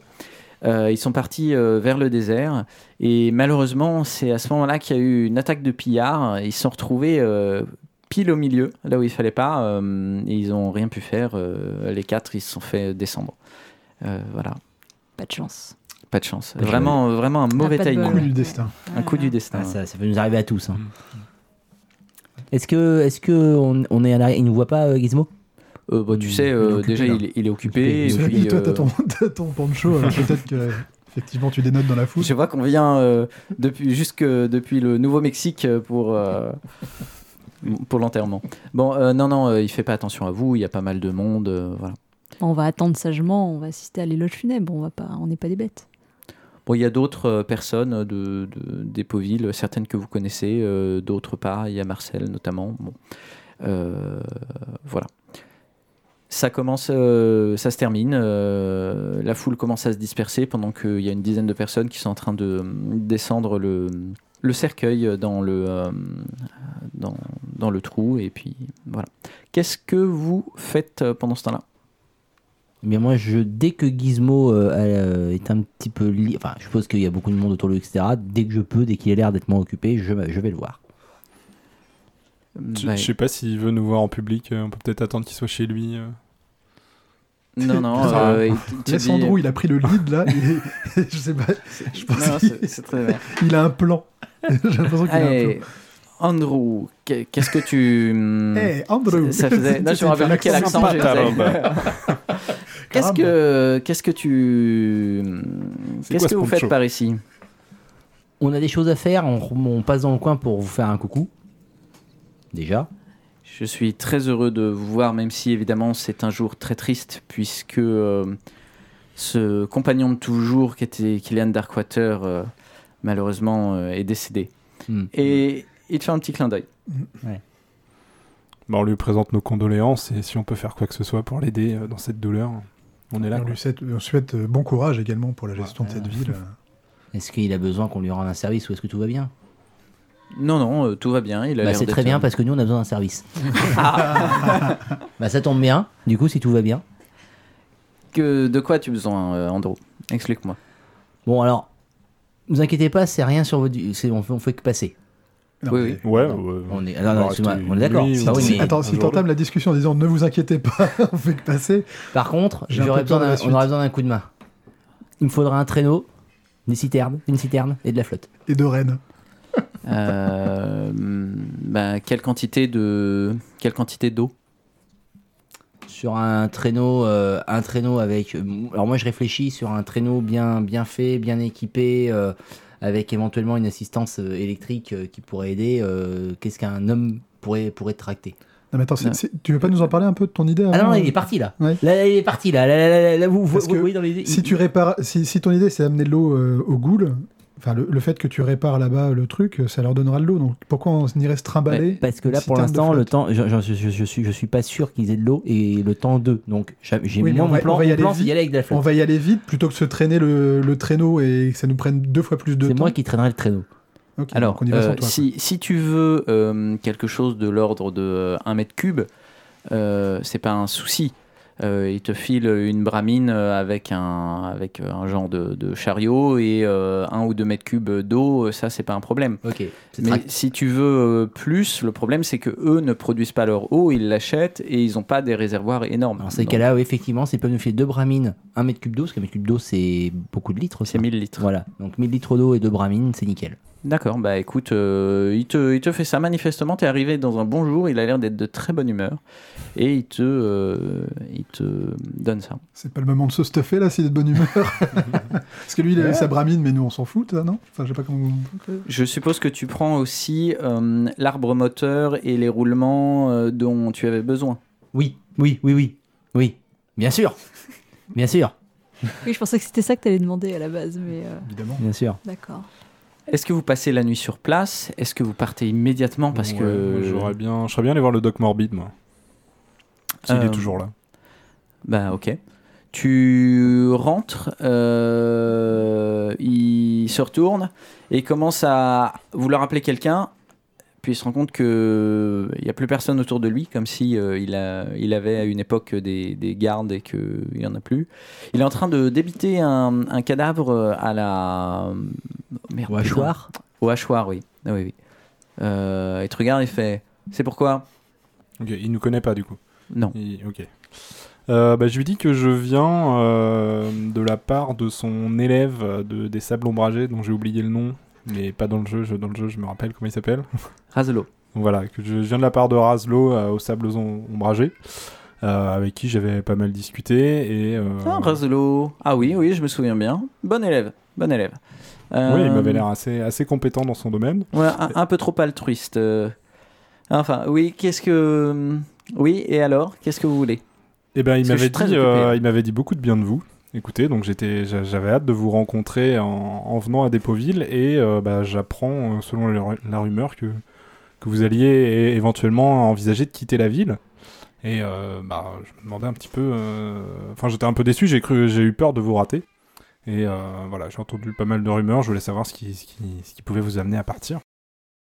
[0.64, 2.64] Euh, ils sont partis euh, vers le désert
[3.00, 6.40] et malheureusement, c'est à ce moment-là qu'il y a eu une attaque de pillards.
[6.40, 7.62] Ils se sont retrouvés euh,
[8.08, 11.32] pile au milieu, là où il fallait pas, euh, et ils ont rien pu faire.
[11.34, 13.34] Euh, les quatre, ils se sont fait descendre.
[14.04, 14.54] Euh, voilà.
[15.16, 15.76] Pas de chance.
[16.10, 16.54] Pas de chance.
[16.56, 18.02] Vraiment, vraiment un mauvais timing.
[18.04, 18.12] bol.
[18.12, 18.70] Coup du destin.
[18.96, 19.58] Un coup du destin.
[19.62, 20.70] Ah, ça, ça peut nous arriver à tous.
[20.70, 20.76] hein.
[22.52, 25.28] Est-ce que, est-ce que on, on est à l'arrière Il nous voit pas, euh, Gizmo?
[25.92, 27.14] Euh, bah, tu sais, euh, occupé, déjà, là.
[27.14, 28.06] il, est- il est occupé.
[28.08, 30.70] Et puis, toi, t'as euh, ton, t'as ton poncho, alors peut-être que
[31.08, 32.24] effectivement tu dénotes dans la foule.
[32.24, 33.26] je vois qu'on vient euh,
[33.58, 36.50] depuis, jusque depuis le Nouveau-Mexique pour, euh,
[37.88, 38.42] pour l'enterrement.
[38.72, 40.56] Bon, euh, non, non, euh, il fait pas attention à vous.
[40.56, 41.48] Il y a pas mal de monde.
[41.48, 41.94] euh, voilà.
[42.40, 45.36] On va attendre sagement, on va assister à l'éloge funèbre, on va pas, on n'est
[45.36, 45.86] pas des bêtes.
[46.66, 51.36] Bon, il y a d'autres personnes de, de, d'Épauville, certaines que vous connaissez, euh, d'autres
[51.36, 51.66] pas.
[51.68, 52.74] Il y a Marcel notamment.
[52.80, 52.92] Bon.
[53.62, 54.18] Euh,
[54.84, 55.06] voilà.
[56.34, 58.10] Ça commence, euh, ça se termine.
[58.12, 61.88] euh, la foule commence à se disperser pendant qu'il y a une dizaine de personnes
[61.88, 62.62] qui sont en train de euh,
[62.96, 63.86] descendre le,
[64.42, 65.92] le cercueil dans le, euh,
[66.94, 67.16] dans,
[67.56, 68.18] dans le trou.
[68.18, 69.06] Et puis voilà.
[69.52, 71.62] Qu'est-ce que vous faites pendant ce temps-là?
[72.82, 76.08] Eh bien moi, je, dès que Gizmo euh, euh, est un petit peu...
[76.08, 78.04] li- Enfin, je suppose qu'il y a beaucoup de monde autour de lui, etc.
[78.18, 80.56] Dès que je peux, dès qu'il a l'air d'être moins occupé, je, je vais le
[80.56, 80.80] voir.
[82.74, 84.50] Je Bah, je sais pas s'il veut nous voir en public.
[84.52, 85.96] On peut peut-être attendre qu'il soit chez lui.
[87.56, 88.02] Non, non.
[88.14, 88.48] Euh,
[88.86, 90.24] il dit- Andrew, il a pris le lead là.
[90.26, 91.44] et- je sais pas,
[91.94, 93.16] je pense Non, qu'il c'est très bien.
[93.42, 94.04] il a un plan.
[94.48, 95.60] J'ai l'impression qu'il a un Allez,
[96.20, 98.10] Andrew, qu'est- qu'est-ce que tu.
[98.12, 98.56] plan.
[98.60, 99.80] Hey, Andrew Ça faisait.
[99.80, 100.98] Non, je me rappelle plus quel accent j'ai.
[102.90, 105.22] Qu'est-ce que, qu'est-ce que tu.
[106.02, 107.14] C'est Qu'est-ce quoi que vous faites par ici
[108.40, 110.88] On a des choses à faire, on, on passe dans le coin pour vous faire
[110.88, 111.28] un coucou.
[112.52, 112.88] Déjà.
[113.44, 117.22] Je suis très heureux de vous voir, même si évidemment c'est un jour très triste,
[117.28, 118.24] puisque euh,
[119.14, 122.42] ce compagnon de toujours qui était Kylian Darkwater, euh,
[123.02, 124.48] malheureusement, euh, est décédé.
[124.88, 125.04] Hmm.
[125.14, 126.64] et il te fait un petit clin d'œil.
[127.22, 131.22] Bah, on lui présente nos condoléances et si on peut faire quoi que ce soit
[131.22, 132.50] pour l'aider dans cette douleur,
[133.12, 133.40] on est là.
[133.40, 136.34] on lui souhaite, on souhaite, bon courage également pour la gestion de cette ville.
[137.14, 139.30] Est-ce qu'il a besoin qu'on lui rende un service ou est-ce que tout va bien?
[140.38, 141.46] Non, non, euh, tout va bien.
[141.46, 143.24] Il a Bah, l'air C'est très bien parce que nous on a besoin d'un service.
[145.20, 146.82] bah ça tombe bien, du coup si tout va bien.
[148.12, 149.74] Que, de quoi as-tu besoin, euh, Andrew?
[150.10, 150.56] Explique-moi.
[151.26, 151.68] Bon alors,
[152.48, 153.76] ne vous inquiétez pas, c'est rien sur votre...
[153.92, 154.96] c'est- On, fait, on fait que passer.
[155.62, 156.10] Non, Oui, oui.
[156.10, 156.34] Ouais, Non.
[156.36, 156.60] ouais.
[156.70, 158.06] On est, On alors, va non, rester excuse-moi, on est d'accord.
[158.24, 160.88] Bah ou oui, mais- Attends, si t'entames la discussion en disant ne vous inquiétez pas,
[161.12, 161.84] on fait que passer.
[162.12, 163.50] Par contre, J'ai un j'aurais peu peur besoin de la d'un- suite.
[163.50, 164.22] on aurait besoin d'un coup de main.
[165.20, 166.06] Il me faudra un traîneau,
[166.68, 168.28] des citernes, une citerne et de la flotte.
[168.46, 168.98] Et de Rennes.
[169.86, 174.32] Euh, bah, quelle quantité de quelle quantité d'eau?
[175.86, 178.36] Sur un traîneau, euh, un traîneau avec.
[178.72, 182.32] Alors moi je réfléchis sur un traîneau bien, bien fait, bien équipé, euh,
[182.80, 185.78] avec éventuellement une assistance électrique euh, qui pourrait aider.
[185.82, 188.34] euh, Qu'est-ce qu'un homme pourrait, pourrait tracter?
[188.72, 188.96] Non, mais attends,
[189.44, 191.12] tu veux pas nous en parler un peu de ton idée Ah non, il est
[191.12, 191.54] parti là.
[191.60, 191.76] Ouais.
[191.80, 192.66] Là, là, il est parti là.
[192.66, 194.24] Là, là, là, là, vous, vous, vous voyez dans l'idée.
[194.26, 197.14] Si tu répares, si, si ton idée c'est amener de l'eau euh, aux ghouls,
[197.58, 200.38] enfin le, le fait que tu répares là-bas le truc, ça leur donnera de l'eau.
[200.38, 203.60] Donc pourquoi on irait se trimballer Parce que là, pour l'instant, le temps, je, je,
[203.74, 206.42] je, je suis, je suis pas sûr qu'ils aient de l'eau et le temps d'eux.
[206.48, 208.24] Donc, j'ai Oui, mon va- plan, on va y mon aller plan, c'est vite.
[208.26, 210.60] d'y aller avec de la On va y aller vite plutôt que se traîner le,
[210.60, 212.82] le traîneau et que ça nous prenne deux fois plus de C'est temps.
[212.84, 213.64] moi qui traînerai le traîneau.
[214.32, 215.08] Alors, donc on y va euh, toi.
[215.08, 219.00] si, si tu veux euh, quelque chose de l'ordre de 1 mètre cube,
[219.72, 221.12] euh, c'est pas un souci.
[221.62, 225.74] Euh, il te file une bramine euh, avec un, avec euh, un genre de, de
[225.74, 229.38] chariot et euh, un ou deux mètres cubes d'eau, ça c'est pas un problème.
[229.44, 229.62] Ok.
[229.92, 233.72] c'est Mais si tu veux plus, le problème c'est que eux ne produisent pas leur
[233.72, 236.18] eau, ils l'achètent et ils n'ont pas des réservoirs énormes.
[236.18, 239.04] Dans ces cas-là, oui, effectivement, s'ils peuvent nous filer deux bramines, un mètre cube d'eau,
[239.04, 240.84] parce qu'un mètre cube d'eau, c'est beaucoup de litres.
[240.84, 241.02] c'est ça.
[241.02, 241.40] 1000 litres.
[241.40, 241.66] Voilà.
[241.78, 243.56] Donc 1000 litres d'eau et deux bramines, c'est nickel.
[243.84, 247.44] D'accord, bah écoute, euh, il, te, il te fait ça manifestement, t'es arrivé dans un
[247.44, 249.18] bon jour, il a l'air d'être de très bonne humeur
[249.76, 251.62] et il te, euh, il te
[252.16, 252.58] donne ça.
[252.72, 254.48] C'est pas le moment de se stuffer là s'il est de bonne humeur.
[255.30, 257.58] Parce que lui il avait sa bramine, mais nous on s'en fout, ça, non?
[257.72, 258.30] Enfin, je sais pas comment.
[258.86, 264.06] Je suppose que tu prends aussi euh, l'arbre moteur et les roulements euh, dont tu
[264.06, 264.58] avais besoin.
[264.94, 265.96] Oui, oui, oui, oui.
[266.34, 266.56] Oui.
[266.96, 267.36] Bien sûr.
[268.16, 268.54] Bien sûr.
[269.26, 271.38] Oui, je pensais que c'était ça que tu allais demander à la base, mais euh,
[271.48, 271.76] Évidemment.
[271.80, 272.16] Bien sûr.
[272.24, 272.62] d'accord.
[273.26, 274.92] Est-ce que vous passez la nuit sur place?
[274.98, 276.32] Est-ce que vous partez immédiatement?
[276.32, 278.90] Parce Ouais, que j'aurais bien, je serais bien allé voir le doc morbide, moi.
[280.24, 280.90] S'il Euh, est toujours là.
[281.86, 282.36] Bah ok.
[282.92, 287.70] Tu rentres, euh, il se retourne
[288.10, 290.28] et commence à vouloir appeler quelqu'un,
[291.04, 293.86] puis il se rend compte que il n'y a plus personne autour de lui, comme
[293.86, 297.66] si euh, il, a, il avait à une époque des, des gardes et qu'il n'y
[297.66, 298.08] en a plus.
[298.54, 301.92] Il est en train de débiter un, un cadavre à la...
[302.74, 303.50] Merde, Au hachoir.
[303.82, 304.40] Au hachoir, oui.
[304.64, 304.94] Ah oui, oui.
[305.60, 307.84] Euh, il te regarde et fait C'est pourquoi?
[308.60, 309.56] Ok, il nous connaît pas du coup.
[309.94, 310.10] Non.
[310.14, 310.66] Il- Ok.
[311.50, 315.82] Euh, bah, je lui dis que je viens euh, de la part de son élève
[315.82, 317.94] euh, de, des sables ombragés, dont j'ai oublié le nom,
[318.26, 319.02] mais pas dans le jeu.
[319.04, 320.42] je- dans le jeu, je me rappelle comment il s'appelle.
[320.90, 321.26] Razelo.
[321.56, 324.72] Voilà, que je viens de la part de Raslo euh, aux sables om- ombragés,
[325.44, 327.70] euh, avec qui j'avais pas mal discuté.
[327.70, 328.90] Et, euh, Ah, Razelo.
[329.04, 330.24] Ah oui, oui, je me souviens bien.
[330.42, 331.52] Bon élève, bon élève.
[332.10, 334.42] oui, il Euh, m'avait l'air assez, assez compétent dans son domaine.
[334.52, 335.96] Ouais, un, un peu trop altruiste.
[337.10, 338.76] Enfin, oui, qu'est-ce que...
[339.16, 340.60] Oui, et alors Qu'est-ce que vous voulez?
[341.14, 342.34] Et ben, il m'avait dit, euh, hein.
[342.34, 343.44] il m'avait dit beaucoup de bien de vous.
[343.76, 347.96] Écoutez, donc j'étais, j'a- j'avais hâte de vous rencontrer en, en venant à Dépoville et
[347.96, 350.46] euh, bah, j'apprends, euh, selon la, ru- la rumeur, que,
[351.26, 353.98] vous alliez éventuellement envisager de quitter la ville.
[354.62, 356.40] Et euh, bah, je me demandais un petit peu.
[356.54, 358.06] euh, Enfin, j'étais un peu déçu.
[358.06, 359.42] J'ai cru, j'ai eu peur de vous rater.
[360.06, 360.26] Et
[360.68, 362.02] voilà, j'ai entendu pas mal de rumeurs.
[362.02, 364.40] Je voulais savoir ce qui pouvait vous amener à partir.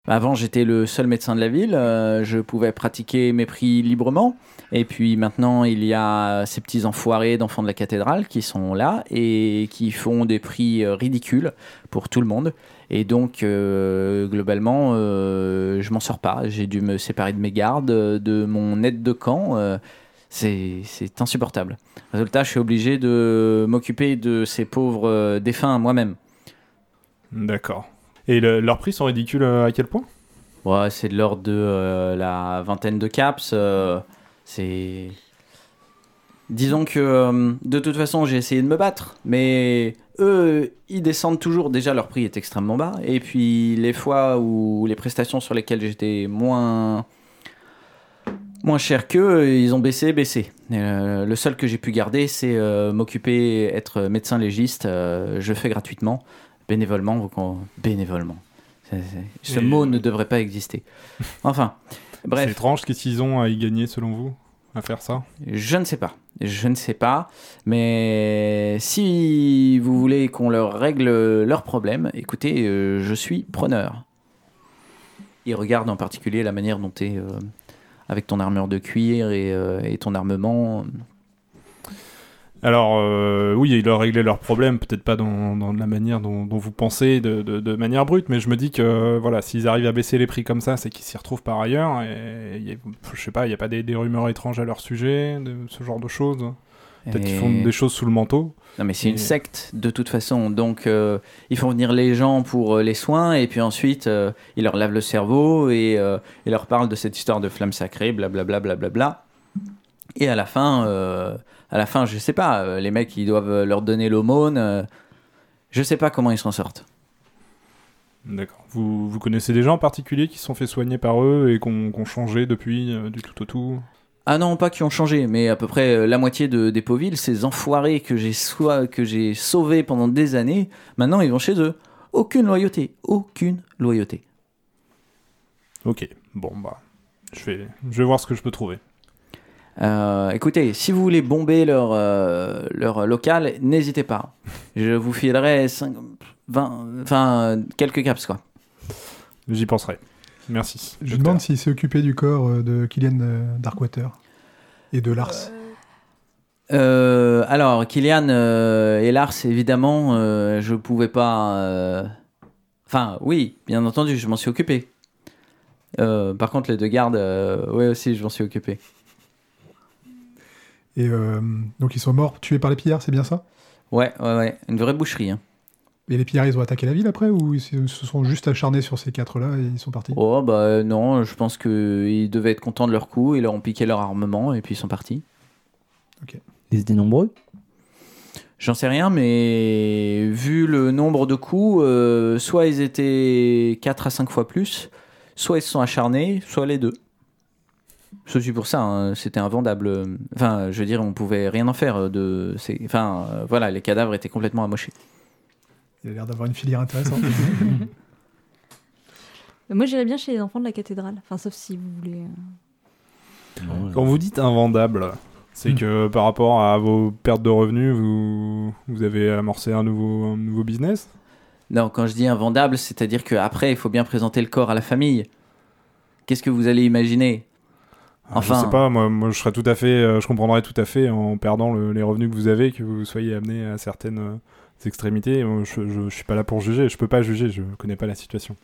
[0.05, 1.73] Avant, j'étais le seul médecin de la ville.
[1.75, 4.35] euh, je pouvais pratiquer mes prix librement.
[4.73, 8.73] Et puis maintenant, il y a ces petits enfoirés d'enfants de la cathédrale qui sont
[8.73, 11.53] là et qui font des prix euh, ridicules
[11.89, 12.53] pour tout le monde.
[12.89, 16.49] Et donc, euh, globalement, euh, je m'en sors pas.
[16.49, 19.57] J'ai dû me séparer de mes gardes, de mon aide de camp.
[20.29, 20.83] c'est
[21.21, 21.77] insupportable.
[22.11, 26.15] Résultat, je suis obligé de m'occuper de ces pauvres défunts moi-même.
[27.31, 27.92] D'accord.
[28.27, 30.03] Et le- leurs prix sont ridicules euh, à quel point?
[30.65, 33.51] Ouais, c'est de l'ordre de euh, la vingtaine de caps.
[33.53, 33.99] euh,
[34.45, 35.09] c'est.
[36.49, 41.69] Disons que de toute façon, j'ai essayé de me battre, mais eux, ils descendent toujours.
[41.69, 42.93] Déjà, leur prix est extrêmement bas.
[43.03, 47.05] Et puis, les fois où les prestations sur lesquelles j'étais moins.
[48.63, 50.51] moins cher qu'eux, ils ont baissé, baissé.
[50.69, 52.57] Le seul que j'ai pu garder, c'est
[52.91, 54.85] m'occuper, être médecin légiste.
[54.85, 56.23] euh, je fais gratuitement,
[56.67, 58.37] bénévolement, vous con- bénévolement.
[58.89, 60.83] C'est- c'est- Ce Et- mot ne devrait pas exister.
[61.43, 61.75] Enfin,
[62.21, 64.33] C'est bref, étrange, qu'est-ce qu'ils ont à y gagner selon vous
[64.75, 65.23] À faire ça?
[65.45, 66.15] Je ne sais pas.
[66.41, 67.29] Je ne sais pas.
[67.65, 74.03] Mais si vous voulez qu'on leur règle leurs problèmes, écoutez, euh, je suis preneur.
[75.45, 77.21] Il regarde en particulier la manière dont tu es
[78.09, 80.85] avec ton armure de cuir et, euh, et ton armement.
[82.63, 86.45] Alors, euh, oui, ils leur réglaient leurs problèmes, peut-être pas dans, dans la manière dont,
[86.45, 89.67] dont vous pensez, de, de- de manière brute, mais je me dis que voilà, s'ils
[89.67, 92.01] arrivent à baisser les prix comme ça, c'est qu'ils s'y retrouvent par ailleurs.
[92.03, 92.75] Et il y a-
[93.13, 95.55] je sais pas, il n'y a pas des, des rumeurs étranges à leur sujet, de
[95.67, 96.43] ce genre de choses.
[97.05, 98.55] Peut-être qu'ils font des choses sous le manteau.
[98.79, 100.49] Non, mais c'est une secte de toute façon.
[100.49, 104.31] Donc, euh, ils font venir les gens pour euh, les soins et puis ensuite, euh,
[104.55, 107.73] ils leur lavent le cerveau et euh, ils leur parlent de cette histoire de flamme
[107.73, 108.61] sacrée, blablabla.
[108.61, 109.25] blablabla.
[110.15, 111.35] Et à la fin, euh,
[111.73, 114.59] à la fin, je sais pas, euh, les mecs, ils doivent leur donner l'aumône.
[114.59, 114.83] euh,
[115.71, 116.85] je sais pas comment ils s'en sortent.
[118.25, 118.63] D'accord.
[118.69, 121.59] Vous, vous connaissez des gens en particulier qui se sont fait soigner par eux et
[121.59, 123.81] qui ont changé depuis euh, du tout au tout?
[124.27, 127.43] Ah non, pas qui ont changé, mais à peu près la moitié de Dépoville, ces
[127.43, 128.31] enfoirés que j'ai
[128.91, 131.73] que j'ai sauvés pendant des années, maintenant ils vont chez eux.
[132.13, 134.23] Aucune loyauté, aucune loyauté.
[135.83, 136.79] Ok, bon, bah,
[137.33, 138.77] je vais, je vais voir ce que je peux trouver.
[139.81, 144.35] Euh, écoutez, si vous voulez bomber leur, euh, leur local, n'hésitez pas.
[144.75, 145.93] Je vous filerai 5,
[146.47, 148.39] 20, enfin, quelques caps, quoi.
[149.49, 149.97] J'y penserai.
[150.49, 150.97] Merci.
[151.01, 151.17] Je Docteur.
[151.23, 153.17] demande s'il s'est occupé du corps euh, de Kylian
[153.59, 154.09] Darkwater
[154.91, 155.31] et de Lars.
[156.71, 161.55] Euh, alors, Kylian euh, et Lars, évidemment, euh, je pouvais pas.
[161.57, 162.03] euh,
[162.85, 164.87] Enfin, oui, bien entendu, je m'en suis occupé.
[165.99, 168.79] Euh, par contre, les deux gardes, euh, ouais, aussi, je m'en suis occupé.
[170.95, 171.41] Et euh,
[171.79, 173.43] donc ils sont morts tués par les pillards, c'est bien ça?
[173.91, 175.31] Ouais, ouais, ouais, une vraie boucherie.
[175.31, 175.39] hein.
[176.09, 178.81] Et les pillards, ils ont attaqué la ville après ou ils se sont juste acharnés
[178.81, 180.13] sur ces quatre-là et ils sont partis?
[180.17, 183.53] Oh, bah euh, non, je pense qu'ils devaient être contents de leur coup, ils leur
[183.53, 185.21] ont piqué leur armement et puis ils sont partis.
[186.71, 187.33] Ils étaient nombreux?
[188.59, 194.09] J'en sais rien, mais vu le nombre de coups, euh, soit ils étaient 4 à
[194.09, 194.89] 5 fois plus,
[195.35, 196.93] soit ils se sont acharnés, soit les deux.
[198.25, 200.17] C'est pour ça, hein, c'était invendable.
[200.35, 202.55] Enfin, je veux dire, on pouvait rien en faire de.
[202.57, 204.93] ces- Enfin, euh, voilà, les cadavres étaient complètement amochés.
[206.03, 207.19] Il a l'air d'avoir une filière intéressante.
[209.69, 211.15] Moi, j'irais bien chez les enfants de la cathédrale.
[211.19, 212.21] Enfin, sauf si vous voulez.
[213.61, 213.91] euh.
[213.93, 215.11] Quand vous dites invendable,
[215.53, 215.75] c'est Hmm.
[215.75, 220.37] que par rapport à vos pertes de revenus, vous, vous avez amorcé un nouveau, un
[220.37, 221.09] nouveau business?
[221.71, 224.81] Non, quand je dis invendable, c'est-à-dire qu'après, il faut bien présenter le corps à la
[224.81, 225.23] famille.
[226.25, 227.45] Qu'est-ce que vous allez imaginer?
[228.31, 230.73] Enfin- Je sais pas, moi, moi je serais tout à fait, euh, je comprendrais tout
[230.77, 233.77] à fait en perdant le- les revenus que vous avez que vous soyez amené à
[233.77, 234.35] certaines euh,
[234.85, 235.41] extrémités.
[235.63, 238.07] Je, je, je suis pas là pour juger, je peux pas juger, je connais pas
[238.07, 238.55] la situation.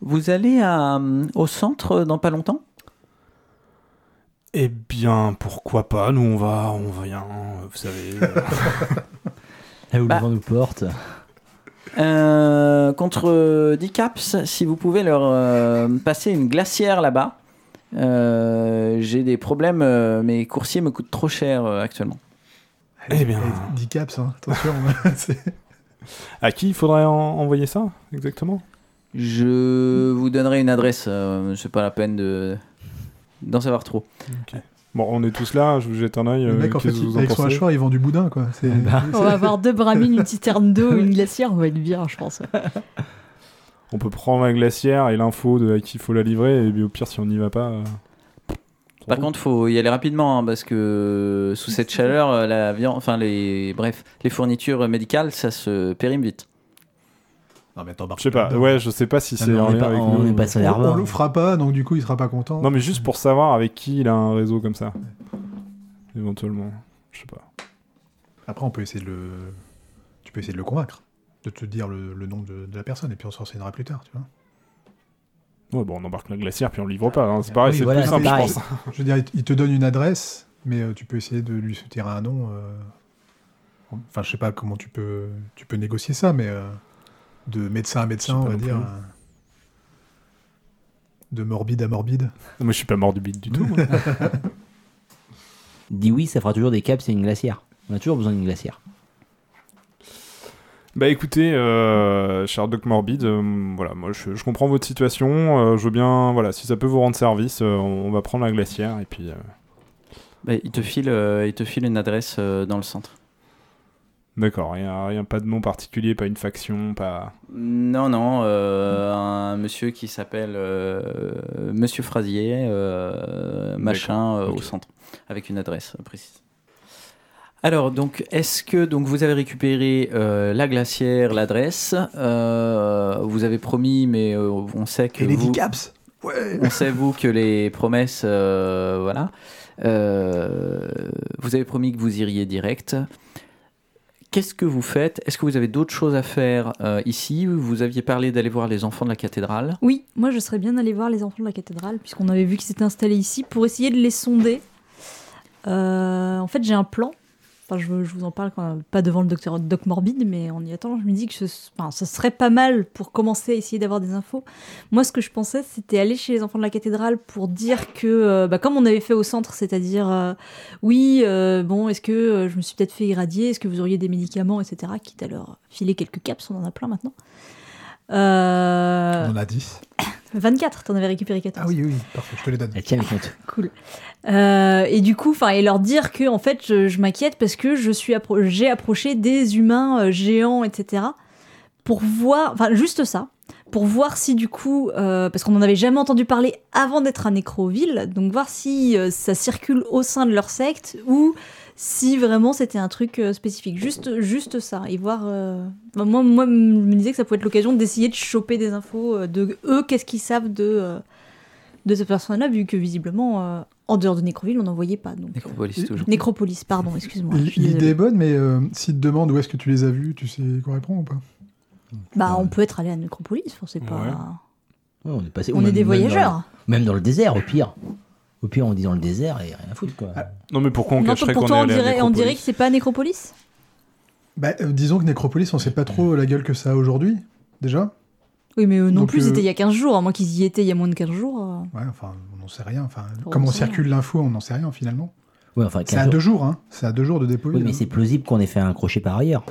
[0.00, 2.60] Vous allez à, euh, au centre dans pas longtemps?
[4.54, 8.12] Eh bien, pourquoi pas Nous, on va, on vient, euh, vous savez.
[8.22, 8.28] euh,
[9.94, 10.16] Là où Bah.
[10.16, 10.84] le vent nous porte.
[11.98, 17.36] Euh, contre 10 caps, si vous pouvez leur euh, passer une glacière là-bas.
[17.96, 22.18] Euh, J'ai des problèmes, euh, mes coursiers me coûtent trop cher euh, actuellement.
[23.10, 23.40] Eh bien.
[23.74, 24.72] 10 caps, hein, attention.
[26.42, 28.60] À qui il faudrait en- envoyer ça exactement?
[29.14, 32.56] Je vous donnerai une adresse, euh, c'est pas la peine de
[33.42, 34.04] d'en savoir trop.
[34.94, 36.44] Bon, on est tous là, je vous jette un œil.
[36.44, 38.46] le euh, mec, en fait, vous en avec son hachoir, il vend du boudin, quoi.
[38.52, 39.02] C'est- Bah.
[39.14, 42.16] On va avoir deux bramines, une citerne d'eau, une glacière, on va être bien, je
[42.16, 42.42] pense.
[43.92, 46.70] On peut prendre la glacière et l'info de à qui il faut la livrer, et
[46.72, 47.68] puis au pire, si on n'y va pas.
[47.68, 47.84] euh,
[49.06, 52.96] Par contre, faut y aller rapidement hein, parce que sous cette chaleur, euh, la viande,
[52.96, 56.46] enfin les, bref, les fournitures médicales, ça se périme vite.
[57.76, 58.60] Non, mais t'embarques Je sais pas, dedans.
[58.60, 60.24] ouais, je sais pas si Ah, c'est on en est lien pas- avec on nous.
[60.24, 60.96] les On, on rebords.
[60.96, 62.60] le fera pas, donc du coup, il sera pas content.
[62.60, 64.92] Non, mais juste pour savoir avec qui il a un réseau comme ça.
[66.16, 66.70] Éventuellement,
[67.12, 67.40] je sais pas.
[68.46, 69.30] Après, on peut essayer de le.
[70.24, 71.02] Tu peux essayer de le convaincre,
[71.44, 73.72] de te dire le, le nom de, de la personne, et puis on se renseignera
[73.72, 74.26] plus tard, tu vois.
[75.80, 77.24] Ouais, bon, on embarque la glacière puis on livre pas.
[77.26, 77.42] hein.
[77.42, 78.58] C'est pareil, Oui, c'est voilà, plus simple, je pense.
[78.92, 81.74] Je veux dire, il- te donne une adresse, mais euh, tu peux essayer de lui
[81.74, 82.48] soutirer un nom.
[82.50, 82.78] euh,
[84.08, 86.66] Enfin, je sais pas comment tu peux, tu peux négocier ça, mais euh,
[87.46, 88.76] de médecin à médecin, on va non dire.
[88.76, 88.86] plus.
[91.36, 92.22] De morbide à morbide.
[92.60, 93.76] Non, mais je suis pas mort du tout.
[95.90, 97.62] Dis oui, ça fera toujours des caps et une glacière.
[97.90, 98.80] On a toujours besoin d'une glacière.
[100.94, 103.40] Bah écoutez, euh, cher Doc Morbid, euh,
[103.76, 105.58] voilà, moi je, je comprends votre situation.
[105.58, 108.44] euh, je veux bien, voilà, si ça peut vous rendre service, euh, on, va prendre
[108.44, 109.30] la glacière et puis.
[109.30, 109.34] euh,
[110.44, 113.12] Bah, il te file, euh, il te file une adresse dans le centre.
[114.36, 117.32] D'accord, rien, rien, pas de nom particulier, pas une faction, pas.
[117.52, 120.56] Non, non, un monsieur qui s'appelle
[121.72, 122.66] Monsieur Frasier,
[123.78, 124.88] machin, au centre,
[125.28, 126.41] avec une adresse précise.
[127.64, 133.58] Alors, donc, est-ce que donc vous avez récupéré euh, la glacière, l'adresse euh, Vous avez
[133.58, 135.92] promis, mais euh, on sait que Et les vous, Caps
[136.24, 139.30] Ouais on sait vous que les promesses, euh, voilà.
[139.84, 140.88] Euh,
[141.38, 142.96] vous avez promis que vous iriez direct.
[144.32, 145.20] Qu'est-ce que vous faites?
[145.26, 147.46] Est-ce que vous avez d'autres choses à faire euh, ici?
[147.46, 149.76] Vous aviez parlé d'aller voir les enfants de la cathédrale.
[149.82, 152.56] Oui, moi je serais bien allé voir les enfants de la cathédrale, puisqu'on avait vu
[152.56, 154.60] qu'ils s'étaient installés ici, pour essayer de les sonder.
[155.66, 157.12] Euh, en fait, j'ai un plan.
[157.72, 160.50] Enfin, je, je vous en parle quand même, pas devant le docteur Doc Morbide, mais
[160.50, 163.52] en y attendant, je me dis que ce, enfin, ce serait pas mal pour commencer
[163.52, 164.44] à essayer d'avoir des infos.
[164.90, 167.94] Moi, ce que je pensais, c'était aller chez les enfants de la cathédrale pour dire
[167.94, 170.34] que, euh, bah, comme on avait fait au centre, c'est-à-dire, euh,
[170.82, 173.96] oui, euh, bon, est-ce que je me suis peut-être fait irradier Est-ce que vous auriez
[173.96, 174.92] des médicaments, etc.
[175.02, 177.14] Quitte à leur filer quelques caps, on en a plein maintenant.
[178.10, 178.14] On
[179.32, 179.80] en a 10.
[180.34, 181.64] 24, t'en avais récupéré 14.
[181.66, 182.70] Ah oui, oui, parfait, je te les donne.
[182.74, 183.36] Elle tient les comptes.
[183.46, 183.70] Cool.
[184.28, 187.56] Euh, et du coup, enfin, et leur dire que en fait, je, je m'inquiète parce
[187.56, 191.02] que je suis appro- j'ai approché des humains euh, géants, etc.
[191.84, 193.28] Pour voir, enfin, juste ça,
[193.72, 197.26] pour voir si du coup, euh, parce qu'on n'en avait jamais entendu parler avant d'être
[197.26, 201.34] à Nécroville, donc voir si euh, ça circule au sein de leur secte ou
[201.76, 203.78] si vraiment c'était un truc euh, spécifique.
[203.78, 204.82] Juste, juste ça.
[204.88, 205.22] Et voir.
[205.24, 205.66] euh,
[205.96, 209.16] moi, moi, je me disais que ça pouvait être l'occasion d'essayer de choper des infos
[209.16, 210.64] euh, de eux, qu'est-ce qu'ils savent de.
[210.64, 210.98] euh,
[211.84, 215.16] de cette personne-là, vu que visiblement, euh, en dehors de Nécroville, on n'en voyait pas.
[215.16, 216.08] Donc, euh, Nécropolis toujours.
[216.08, 217.34] Nécropolis, pardon, excuse-moi.
[217.56, 220.14] L'idée est bonne, mais euh, s'ils te demandent où est-ce que tu les as vus,
[220.14, 221.20] tu sais quoi répondre ou pas?
[222.14, 223.96] Bah, on peut être allé à Nécropolis, enfin, c'est pas.
[223.96, 225.10] Ouais.
[225.10, 225.52] Ouais, on est passé.
[225.52, 226.42] On est même- des même dans le- voyageurs.
[226.68, 227.74] Même dans le désert, au pire.
[228.42, 230.08] Au pire, on dit dans le désert et rien à foutre, quoi.
[230.16, 232.10] Ah, Non, mais pourquoi on Non, cacherait pour qu'on est on allé à dirait, on
[232.10, 233.34] dirait que c'est pas Nécropolis
[234.36, 237.16] Bah, euh, disons que Nécropolis, on sait pas trop la gueule que ça a aujourd'hui,
[237.60, 237.94] déjà.
[238.56, 239.96] Oui, mais eux non Donc, plus, euh, c'était il y a 15 jours.
[239.96, 241.42] À moins qu'ils y étaient il y a moins de 15 jours.
[241.42, 241.78] euh.
[241.78, 242.82] Ouais, enfin, on n'en sait rien.
[242.84, 245.12] Enfin, comme on circule l'info, on n'en sait rien finalement.
[245.56, 246.12] Ouais, enfin, C'est 15 à jours.
[246.12, 246.58] deux jours, hein.
[246.68, 247.50] C'est à deux jours de dépôt.
[247.50, 249.44] Oui, mais c'est plausible qu'on ait fait un crochet par ailleurs.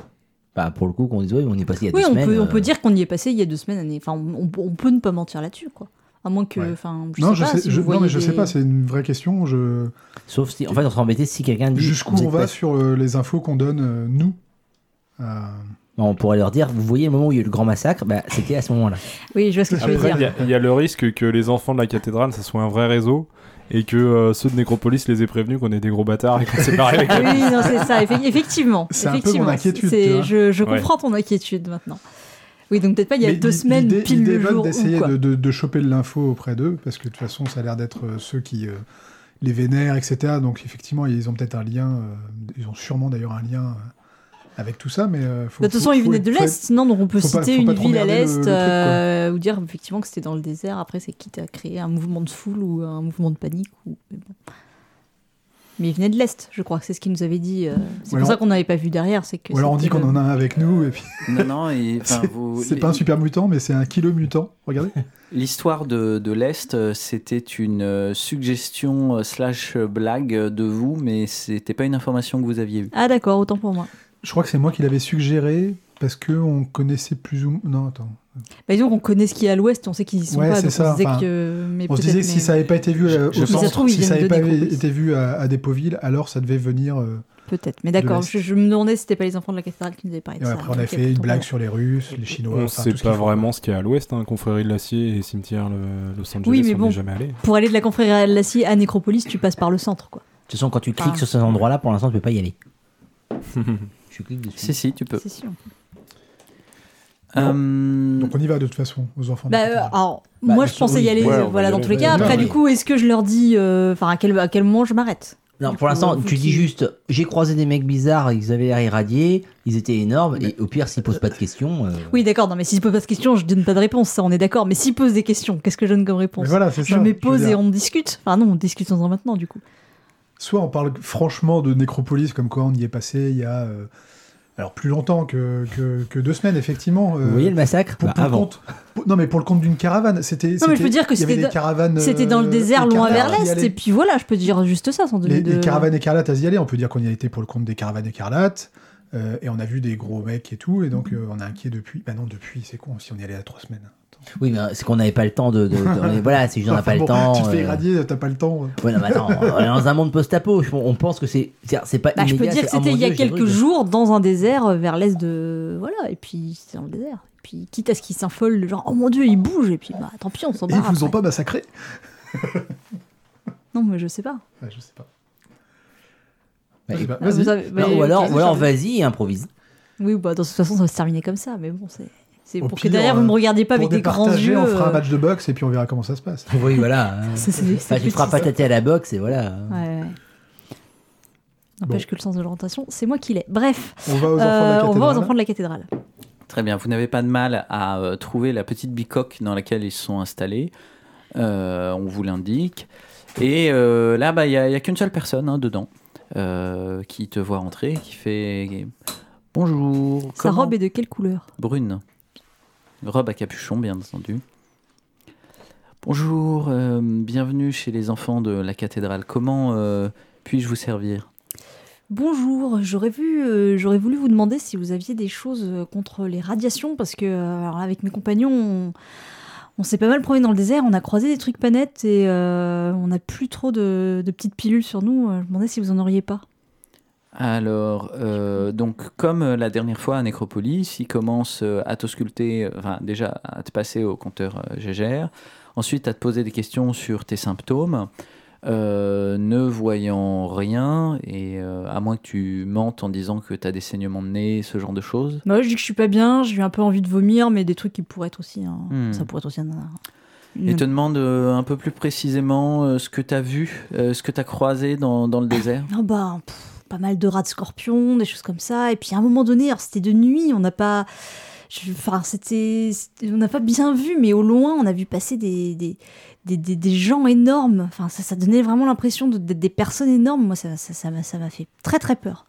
[0.56, 2.08] Bah, pour le coup, qu'on dise, oui, on est passé il y a Oui, deux
[2.08, 2.28] on semaines.
[2.28, 3.80] peut, on euh, peut dire qu'on y est passé il y a deux semaines.
[3.80, 5.88] année- Enfin, on, on- on peut ne pas mentir là-dessus, quoi.
[6.24, 6.60] À moins que.
[6.60, 6.70] Ouais.
[6.74, 8.34] Enfin, je Non, sais je pas, sais, si je, vous non, voyez mais je sais
[8.34, 9.46] pas, c'est une vraie question.
[9.46, 9.88] Je...
[10.28, 10.68] Sauf si.
[10.68, 11.82] En fait, on serait embêté si quelqu'un dit.
[11.82, 14.34] Jusqu'où on va pas- sur euh, les infos qu'on donne, euh, nous
[15.20, 15.24] Euh,
[15.98, 17.66] On pourrait leur dire, vous voyez le moment où il y a eu le grand
[17.66, 18.98] massacre, bah, c'était à ce moment-là.
[19.36, 20.16] Oui, je vois ce que tu veux dire.
[20.18, 22.42] il y a- il y, a le risque que les enfants de la cathédrale, ça
[22.44, 23.28] soit un vrai réseau,
[23.70, 26.46] et que euh, ceux de Nécropolis les aient prévenus qu'on est des gros bâtards et
[26.46, 27.24] qu'on s'est barré avec eux.
[27.24, 28.88] Oui, non, c'est ça, effe- effectivement.
[28.92, 29.90] C'est un peu mon inquiétude.
[30.24, 30.78] Je, je Ouais.
[30.78, 32.00] comprends ton inquiétude maintenant.
[32.72, 34.64] Oui, donc peut-être pas il y a mais deux semaines, pile le jour.
[34.64, 37.60] d'essayer de, de, de choper de l'info auprès d'eux, parce que de toute façon, ça
[37.60, 38.72] a l'air d'être euh, ceux qui euh,
[39.42, 40.40] les vénèrent, etc.
[40.42, 42.16] Donc effectivement, ils ont peut-être un lien, euh,
[42.58, 43.76] ils ont sûrement d'ailleurs un lien
[44.58, 46.86] avec tout ça, mais euh, faut, Bah, De toute façon, ils venaient de l'Est, non
[46.86, 50.08] Donc on peut citer pas une ville à le- l'Est le ou dire effectivement que
[50.08, 50.78] c'était dans le désert.
[50.78, 53.70] Après, c'est quitte à créer un mouvement de foule ou un mouvement de panique.
[53.86, 53.98] Ou...
[54.12, 54.54] Mais, bon.
[55.82, 57.68] Mais ils venaient de l'Est, je crois que c'est ce qu'ils nous avait dit.
[57.68, 59.26] euh, C'est Ou pour ça qu'on n'avait pas vu derrière.
[59.26, 61.44] c'est que Ou alors on dit qu'on en a un avec nous, et puis Non,
[61.44, 64.52] non, et, c'est vous- c'est pas un super mutant, mais c'est un kilo mutant.
[64.68, 64.92] Regardez.
[65.34, 71.26] L'histoire de, de l'Est, euh, c'était une euh, suggestion euh, slash blague de vous, mais
[71.26, 72.90] c'était pas une information que vous aviez eue.
[72.94, 73.88] Ah d'accord, autant pour moi.
[74.24, 77.62] Je crois que c'est moi qui l'avais suggéré, parce que on connaissait plus ou moins...
[77.64, 78.10] Non, attends.
[78.68, 80.40] Bah, disons qu'on connaît ce qu'il y a à l'ouest, on sait qu'ils y sont
[80.40, 81.66] Ouais, pas, donc ça, on se disait enfin, que...
[81.70, 83.46] Mais On se disait que si mais- ça n'avait pas été vu Je- je au
[83.46, 87.00] centre, trouve, si ça n'avait pas été vu à, à Dépoville, alors ça devait venir...
[87.00, 89.62] euh, Peut-être, mais d'accord, je, je me demandais si c'était pas les enfants de la
[89.64, 90.54] cathédrale qui nous avaient parlé de ça.
[90.54, 92.56] après, on a fait une blague sur les Russes, les Chinois.
[92.58, 95.18] On enfin, sait pas vraiment ce qu'il y a à l'ouest, hein, confrérie de l'acier
[95.18, 96.86] et cimetière le- Los Angeles, Oui, mais on bon.
[96.86, 97.34] n'est jamais allé.
[97.44, 100.22] Pour aller de la confrérie de l'acier à Nécropolis, tu passes par le centre, quoi.
[100.22, 102.40] De toute façon, quand tu cliques sur cet endroit-là, pour l'instant, tu peux pas y
[102.40, 102.54] aller.
[104.10, 104.58] tu cliques dessus.
[104.58, 105.20] Si, si, tu peux.
[105.22, 105.50] C'est sûr.
[107.38, 109.48] Euh, Donc on y va de toute façon, aux enfants.
[109.50, 111.04] Bah, euh, alors, Bah, moi, je pensais oui.
[111.04, 112.14] y aller, Ouais, euh, voilà, dans tous les cas.
[112.14, 114.86] Après, du coup, est-ce que je leur dis, euh, enfin, à quel, à quel moment
[114.86, 115.38] je m'arrête?
[115.62, 118.82] Non, Du pour l'instant, tu dis juste j'ai croisé des mecs bizarres, ils avaient l'air
[118.82, 121.86] irradiés, ils étaient énormes, et au pire, s'ils posent pas de questions.
[121.86, 124.10] euh, Oui, d'accord, non, mais s'ils posent pas de questions, je donne pas de réponse,
[124.10, 124.66] ça, on est d'accord.
[124.66, 126.46] Mais s'ils posent des questions, qu'est-ce que je donne comme réponse?
[126.46, 128.20] Mais voilà, c'est Je me pose et on discute.
[128.26, 129.60] Enfin, non, on discute en maintenant, du coup.
[130.40, 133.60] Soit on parle franchement de Nécropolis, comme quoi on y est passé il y a.
[133.62, 133.86] euh,
[134.58, 137.16] Alors plus longtemps que, que, que deux semaines, effectivement.
[137.18, 138.40] euh, Vous voyez le massacre pour, Bah, pour le Avant.
[138.42, 138.62] compte,
[138.94, 140.22] pour- non, mais pour le compte d'une caravane.
[140.22, 140.48] C'était.
[140.48, 142.00] Non, mais je c'était- peux dire que c'était des dans- caravanes.
[142.00, 144.92] C'était dans le euh, désert, loin vers l'est, et puis voilà, je peux dire juste
[144.92, 145.52] ça sans donner Les, de.
[145.54, 147.48] les caravanes écarlates à y aller, on peut dire qu'on y a été pour le
[147.48, 148.72] compte des caravanes écarlates.
[149.14, 151.44] euh, et on a vu des gros mecs et tout, et donc euh, on est
[151.44, 152.02] inquiet depuis.
[152.06, 153.90] Bah non, depuis, c'est con, si on y allait à trois semaines.
[154.40, 155.68] Oui, mais c'est qu'on n'avait pas le temps de.
[155.68, 157.34] de- de- voilà, c'est juste on n'a pas bon, le temps.
[157.34, 158.70] Tu te fais euh, irradier, t'as pas le temps.
[158.84, 160.62] Ouais, non, mais attends, on est dans un monde post-apo.
[160.74, 161.52] On pense que c'est.
[161.66, 162.12] c'est- C'est pas.
[162.16, 163.48] Bah, je peux dire que oh c'était il y a Dieu, quelques truc.
[163.48, 165.76] jours dans un désert euh, vers l'est de.
[165.80, 167.18] Voilà, et puis c'est dans le désert.
[167.38, 169.96] Et puis quitte à ce qu'ils s'affolent, genre oh mon dieu, il bouge, et puis
[170.00, 171.64] bah tant pis, on s'en Et ils vous ont pas massacré?
[173.74, 174.38] Non, mais je sais pas.
[174.62, 175.08] Ouais, Je sais pas.
[176.90, 176.96] Ouais.
[176.96, 177.18] Je sais pas.
[177.22, 177.50] Ah, Vas-y.
[177.50, 179.48] avez- bah, ou alors, vas-y improvise.
[180.00, 182.08] Oui, bah de toute façon, ça va se terminer comme ça, mais bon, c'est.
[182.52, 184.58] C'est pour pire, que derrière, vous euh, me regardiez pas avec des grands yeux.
[184.58, 186.46] on fera un euh, match de boxe et puis on verra comment ça se passe.
[186.62, 187.14] Oui, voilà.
[187.14, 187.22] hein.
[187.36, 188.44] c'est Enfin, tu feras pas ça.
[188.46, 189.54] tâter à la boxe et voilà.
[189.72, 190.04] Ouais, ouais.
[191.80, 193.46] N'empêche que le sens de l'orientation, c'est moi qui l'ai.
[193.48, 195.18] Bref, On va aux enfants de euh, la on va aux cathédrale.
[195.24, 195.86] enfants de la cathédrale.
[196.48, 199.84] Très bien, vous n'avez pas de mal à euh, trouver la petite bicoque dans laquelle
[199.84, 200.72] ils se sont installés.
[201.38, 202.88] Euh, on vous l'indique.
[203.40, 205.88] Et euh, là, bah, il n'y a, qu'une seule personne hein, dedans
[206.36, 208.86] euh, qui te voit entrer, qui fait
[209.54, 210.32] Bonjour.
[210.36, 211.48] Sa comment- robe est de quelle couleur?
[211.58, 212.00] Brune.
[213.06, 214.40] Robe à capuchon, bien entendu.
[216.04, 219.26] Bonjour, euh, bienvenue chez les enfants de la cathédrale.
[219.26, 220.10] Comment euh,
[220.44, 221.32] puis-je vous servir?
[222.12, 222.82] Bonjour, euh,
[223.78, 228.04] j'aurais voulu vous demander si vous aviez des choses contre les radiations parce que avec
[228.04, 228.94] mes compagnons,
[229.78, 231.70] on, s'est pas mal promené dans le désert, on a croisé des trucs pas
[232.04, 235.30] et on n'a plus trop de, de petites pilules sur nous.
[235.30, 236.42] Je me demandais si vous en auriez pas.
[237.34, 242.70] Alors, euh, donc, comme euh, la dernière fois à Nécropolis, il commence euh, à t'ausculter,
[242.78, 245.30] enfin, déjà à te passer au compteur GGR,
[245.78, 248.08] ensuite à te poser des questions sur tes symptômes,
[248.66, 253.66] euh, ne voyant rien, et euh, à moins que tu mentes en disant que tu
[253.66, 255.40] as des saignements de nez, ce genre de choses.
[255.46, 257.50] Moi, je dis que je suis pas bien, j'ai eu un peu envie de vomir,
[257.50, 258.66] mais des trucs qui pourraient être aussi.
[258.66, 259.14] hein, Hmm.
[259.14, 259.68] Ça pourrait être aussi un.
[260.62, 264.14] Et te demande euh, un peu plus précisément euh, ce que tu as vu, euh,
[264.14, 265.86] ce que tu as croisé dans, dans le désert.
[265.98, 268.92] Ah bah, pff, pas mal de rats de scorpions, des choses comme ça.
[268.92, 271.06] Et puis à un moment donné, alors c'était de nuit, on n'a pas.
[271.94, 272.22] Enfin,
[273.24, 276.92] On n'a pas bien vu, mais au loin, on a vu passer des, des, des,
[276.96, 277.90] gens énormes.
[278.10, 280.46] Ça, ça donnait vraiment l'impression d'être des personnes énormes.
[280.46, 282.46] Moi, ça ça- ça m'a ça m'a fait très très peur.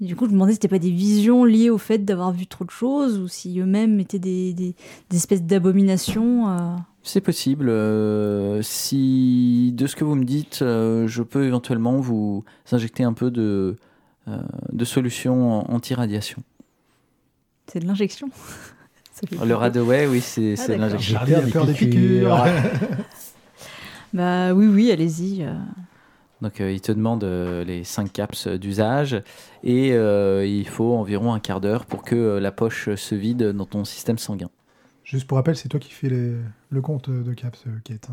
[0.00, 2.46] Du coup, je me demandais si c'était pas des visions liées au fait d'avoir vu
[2.46, 4.74] trop de choses ou si eux-mêmes étaient des, des,
[5.10, 6.48] des espèces d'abominations.
[6.48, 6.76] euh.
[7.02, 7.68] C'est possible.
[7.70, 13.12] euh, si de ce que vous me dites, euh, je peux éventuellement vous injecter un
[13.14, 13.76] peu de,
[14.28, 14.36] euh,
[14.72, 16.42] de solution anti-radiation.
[17.72, 18.28] C'est de l'injection.
[19.44, 21.18] Le Radaway, oui, c'est Ah, de l'injection.
[21.18, 22.44] A peur des piqûres.
[24.12, 25.46] Bah oui, oui, allez-y.
[26.42, 29.22] Donc euh, il te demande euh, les 5 caps d'usage
[29.62, 33.52] et euh, il faut environ un quart d'heure pour que euh, la poche se vide
[33.52, 34.50] dans ton système sanguin.
[35.10, 36.34] Juste pour rappel, c'est toi qui fais les-
[36.70, 38.08] le compte de Caps, euh, Kate.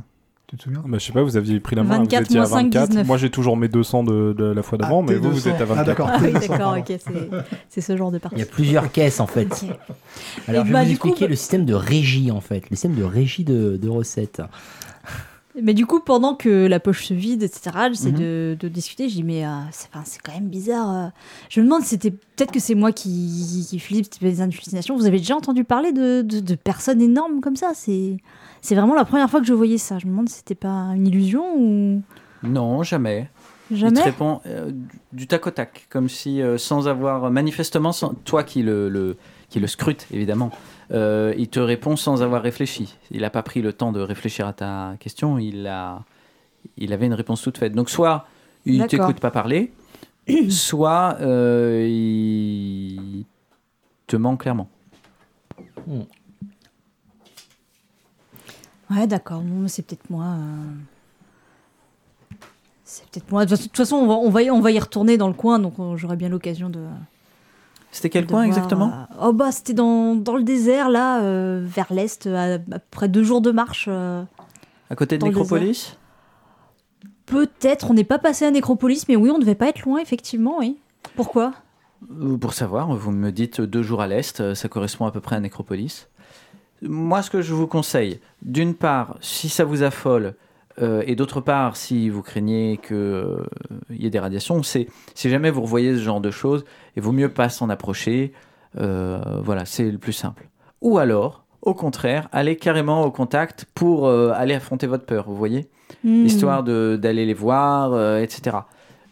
[0.47, 0.81] Tu te souviens?
[0.87, 2.63] Bah, je sais pas, vous aviez pris la main, 24 vous étiez à moins 5,
[2.73, 2.87] 24.
[2.89, 3.07] 19.
[3.07, 5.49] Moi j'ai toujours mes 200 de, de la fois d'avant, Ah, mais vous, vous 200.
[5.49, 5.85] êtes à Ah, 24.
[5.85, 6.09] d'accord.
[6.09, 6.97] Ah oui, d'accord, ok,
[7.69, 8.37] c'est- ce genre de partie.
[8.37, 9.65] Il y a plusieurs caisses en fait.
[10.47, 12.69] Alors Et je bah, vais vous coup, expliquer bah- le système de régie en fait,
[12.69, 14.41] le système de régie de, de recettes.
[15.61, 18.17] Mais du coup, pendant que la poche se vide, etc., j'essaie Mhm.
[18.19, 19.09] de, de discuter.
[19.09, 20.89] Je dis, mais euh, c'est quand même bizarre.
[20.95, 21.07] euh.
[21.49, 24.95] Je me demande c'était peut-être que c'est moi qui, qui flippe, c'était des hallucinations.
[24.95, 27.71] Vous avez déjà entendu parler de, de, de personnes énormes comme ça?
[27.73, 28.19] C'est
[28.75, 29.97] vraiment la première fois que je voyais ça.
[29.99, 32.01] Je me demande si c'était pas une illusion ou
[32.43, 33.29] Non, jamais.
[33.69, 33.99] Il jamais?
[33.99, 38.13] te répond euh, du- du tac au tac, comme si euh, sans avoir manifestement, sans-
[38.23, 39.17] toi qui le, le-
[39.49, 40.51] qui le scrute évidemment,
[40.91, 42.95] euh, il te répond sans avoir réfléchi.
[43.11, 46.03] Il n'a pas pris le temps de réfléchir à ta question, il, a,
[46.77, 47.73] il avait une réponse toute faite.
[47.73, 48.25] Donc soit
[48.65, 48.89] il D'accord.
[49.07, 49.71] t'écoute pas parler,
[50.49, 53.25] soit euh, il
[54.07, 54.69] te ment clairement.
[58.89, 59.43] Ouais, d'accord.
[59.67, 60.25] C'est peut-être moi.
[60.25, 60.73] euh.
[62.83, 63.45] C'est peut-être moi.
[63.45, 65.59] De toute façon, on va, on, va y, on va y retourner dans le coin,
[65.59, 66.85] donc j'aurai bien l'occasion de.
[67.91, 71.61] C'était quel coin voir, exactement euh, Oh, bah, c'était dans, dans le désert, là, euh,
[71.63, 73.85] vers l'est, à, à peu près deux jours de marche.
[73.89, 74.23] euh.
[74.89, 75.97] À côté de Nécropolis
[77.25, 79.99] Peut-être, on n'est pas passé à Nécropolis, mais oui, on ne devait pas être loin,
[79.99, 80.77] effectivement, oui.
[81.15, 81.53] Pourquoi
[82.39, 85.39] Pour savoir, vous me dites deux jours à l'est, ça correspond à peu près à
[85.39, 86.07] Nécropolis.
[86.81, 90.35] Moi, ce que je vous conseille, d'une part, si ça vous affole,
[90.81, 93.37] euh, et d'autre part, si vous craignez qu'il
[93.89, 96.65] y ait des radiations, c'est si jamais vous revoyez ce genre de choses,
[96.95, 98.33] il vaut mieux pas s'en approcher.
[98.79, 100.49] Euh, voilà, c'est le plus simple.
[100.81, 105.35] Ou alors, au contraire, allez carrément au contact pour euh, aller affronter votre peur, vous
[105.35, 105.69] voyez?
[106.03, 106.25] Hmm.
[106.25, 108.57] histoire d'aller les voir, euh, etc.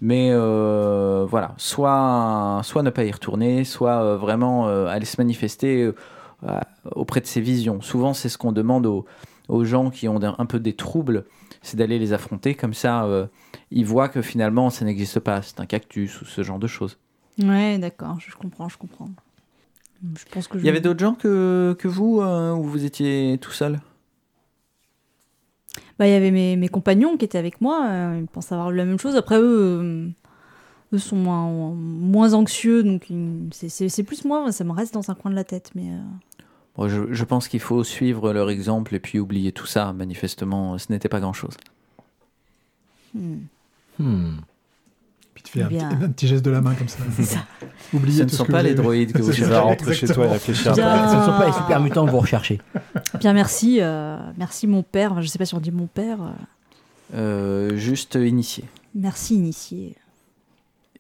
[0.02, 5.16] Mais euh, voilà, soit, soit ne pas y retourner, soit euh, vraiment euh, aller se
[5.20, 5.96] manifester euh,
[6.44, 6.60] euh,
[6.92, 7.82] auprès de ces visions.
[7.82, 9.06] Souvent, c'est ce qu'on demande aux,
[9.48, 11.26] aux gens qui ont un, un peu des troubles,
[11.66, 12.56] c'est d'aller les affronter.
[12.56, 13.28] Comme ça, euh,
[13.72, 15.42] ils voient que finalement, ça n'existe pas.
[15.42, 16.98] C'est un cactus ou ce genre de choses.
[17.42, 19.10] Ouais, d'accord, je comprends, je comprends.
[20.16, 20.64] Je pense que je...
[20.64, 23.80] Il y avait d'autres gens que, que vous, euh, ou vous étiez tout seul?
[25.98, 27.88] Bah, il y avait mes, mes compagnons qui étaient avec moi.
[27.90, 29.16] euh, ils pensent avoir la même chose.
[29.16, 30.12] Après, eux,
[30.94, 32.84] eux sont moins, moins anxieux.
[32.84, 33.08] Donc,
[33.52, 34.52] c'est- plus moi.
[34.52, 35.72] Ça me reste dans un coin de la tête.
[35.76, 36.02] Mais euh,
[36.78, 39.94] Bon, je, je pense qu'il faut suivre leur exemple et puis oublier tout ça.
[39.94, 41.56] Manifestement, ce n'était pas grand-chose.
[43.14, 43.36] hmm.
[44.00, 44.38] Hmm.
[45.34, 45.90] Puis tu fais un, Bien.
[45.90, 47.00] petit, un petit geste de la main comme ça.
[47.16, 47.40] C'est ça.
[47.94, 50.74] Oubliez Ce ne sont pas les droïdes que vous vas rentrer chez toi et réfléchir.
[50.74, 51.10] Bien.
[51.10, 52.60] Ce ne sont pas les super mutants que vous recherchez.
[53.20, 53.78] Bien, merci.
[53.82, 55.12] euh, merci, mon père.
[55.14, 56.18] Enfin, je sais pas si on dit mon père.
[56.22, 56.32] euh,
[57.74, 58.66] Euh, juste initié.
[58.96, 59.96] merci, initié.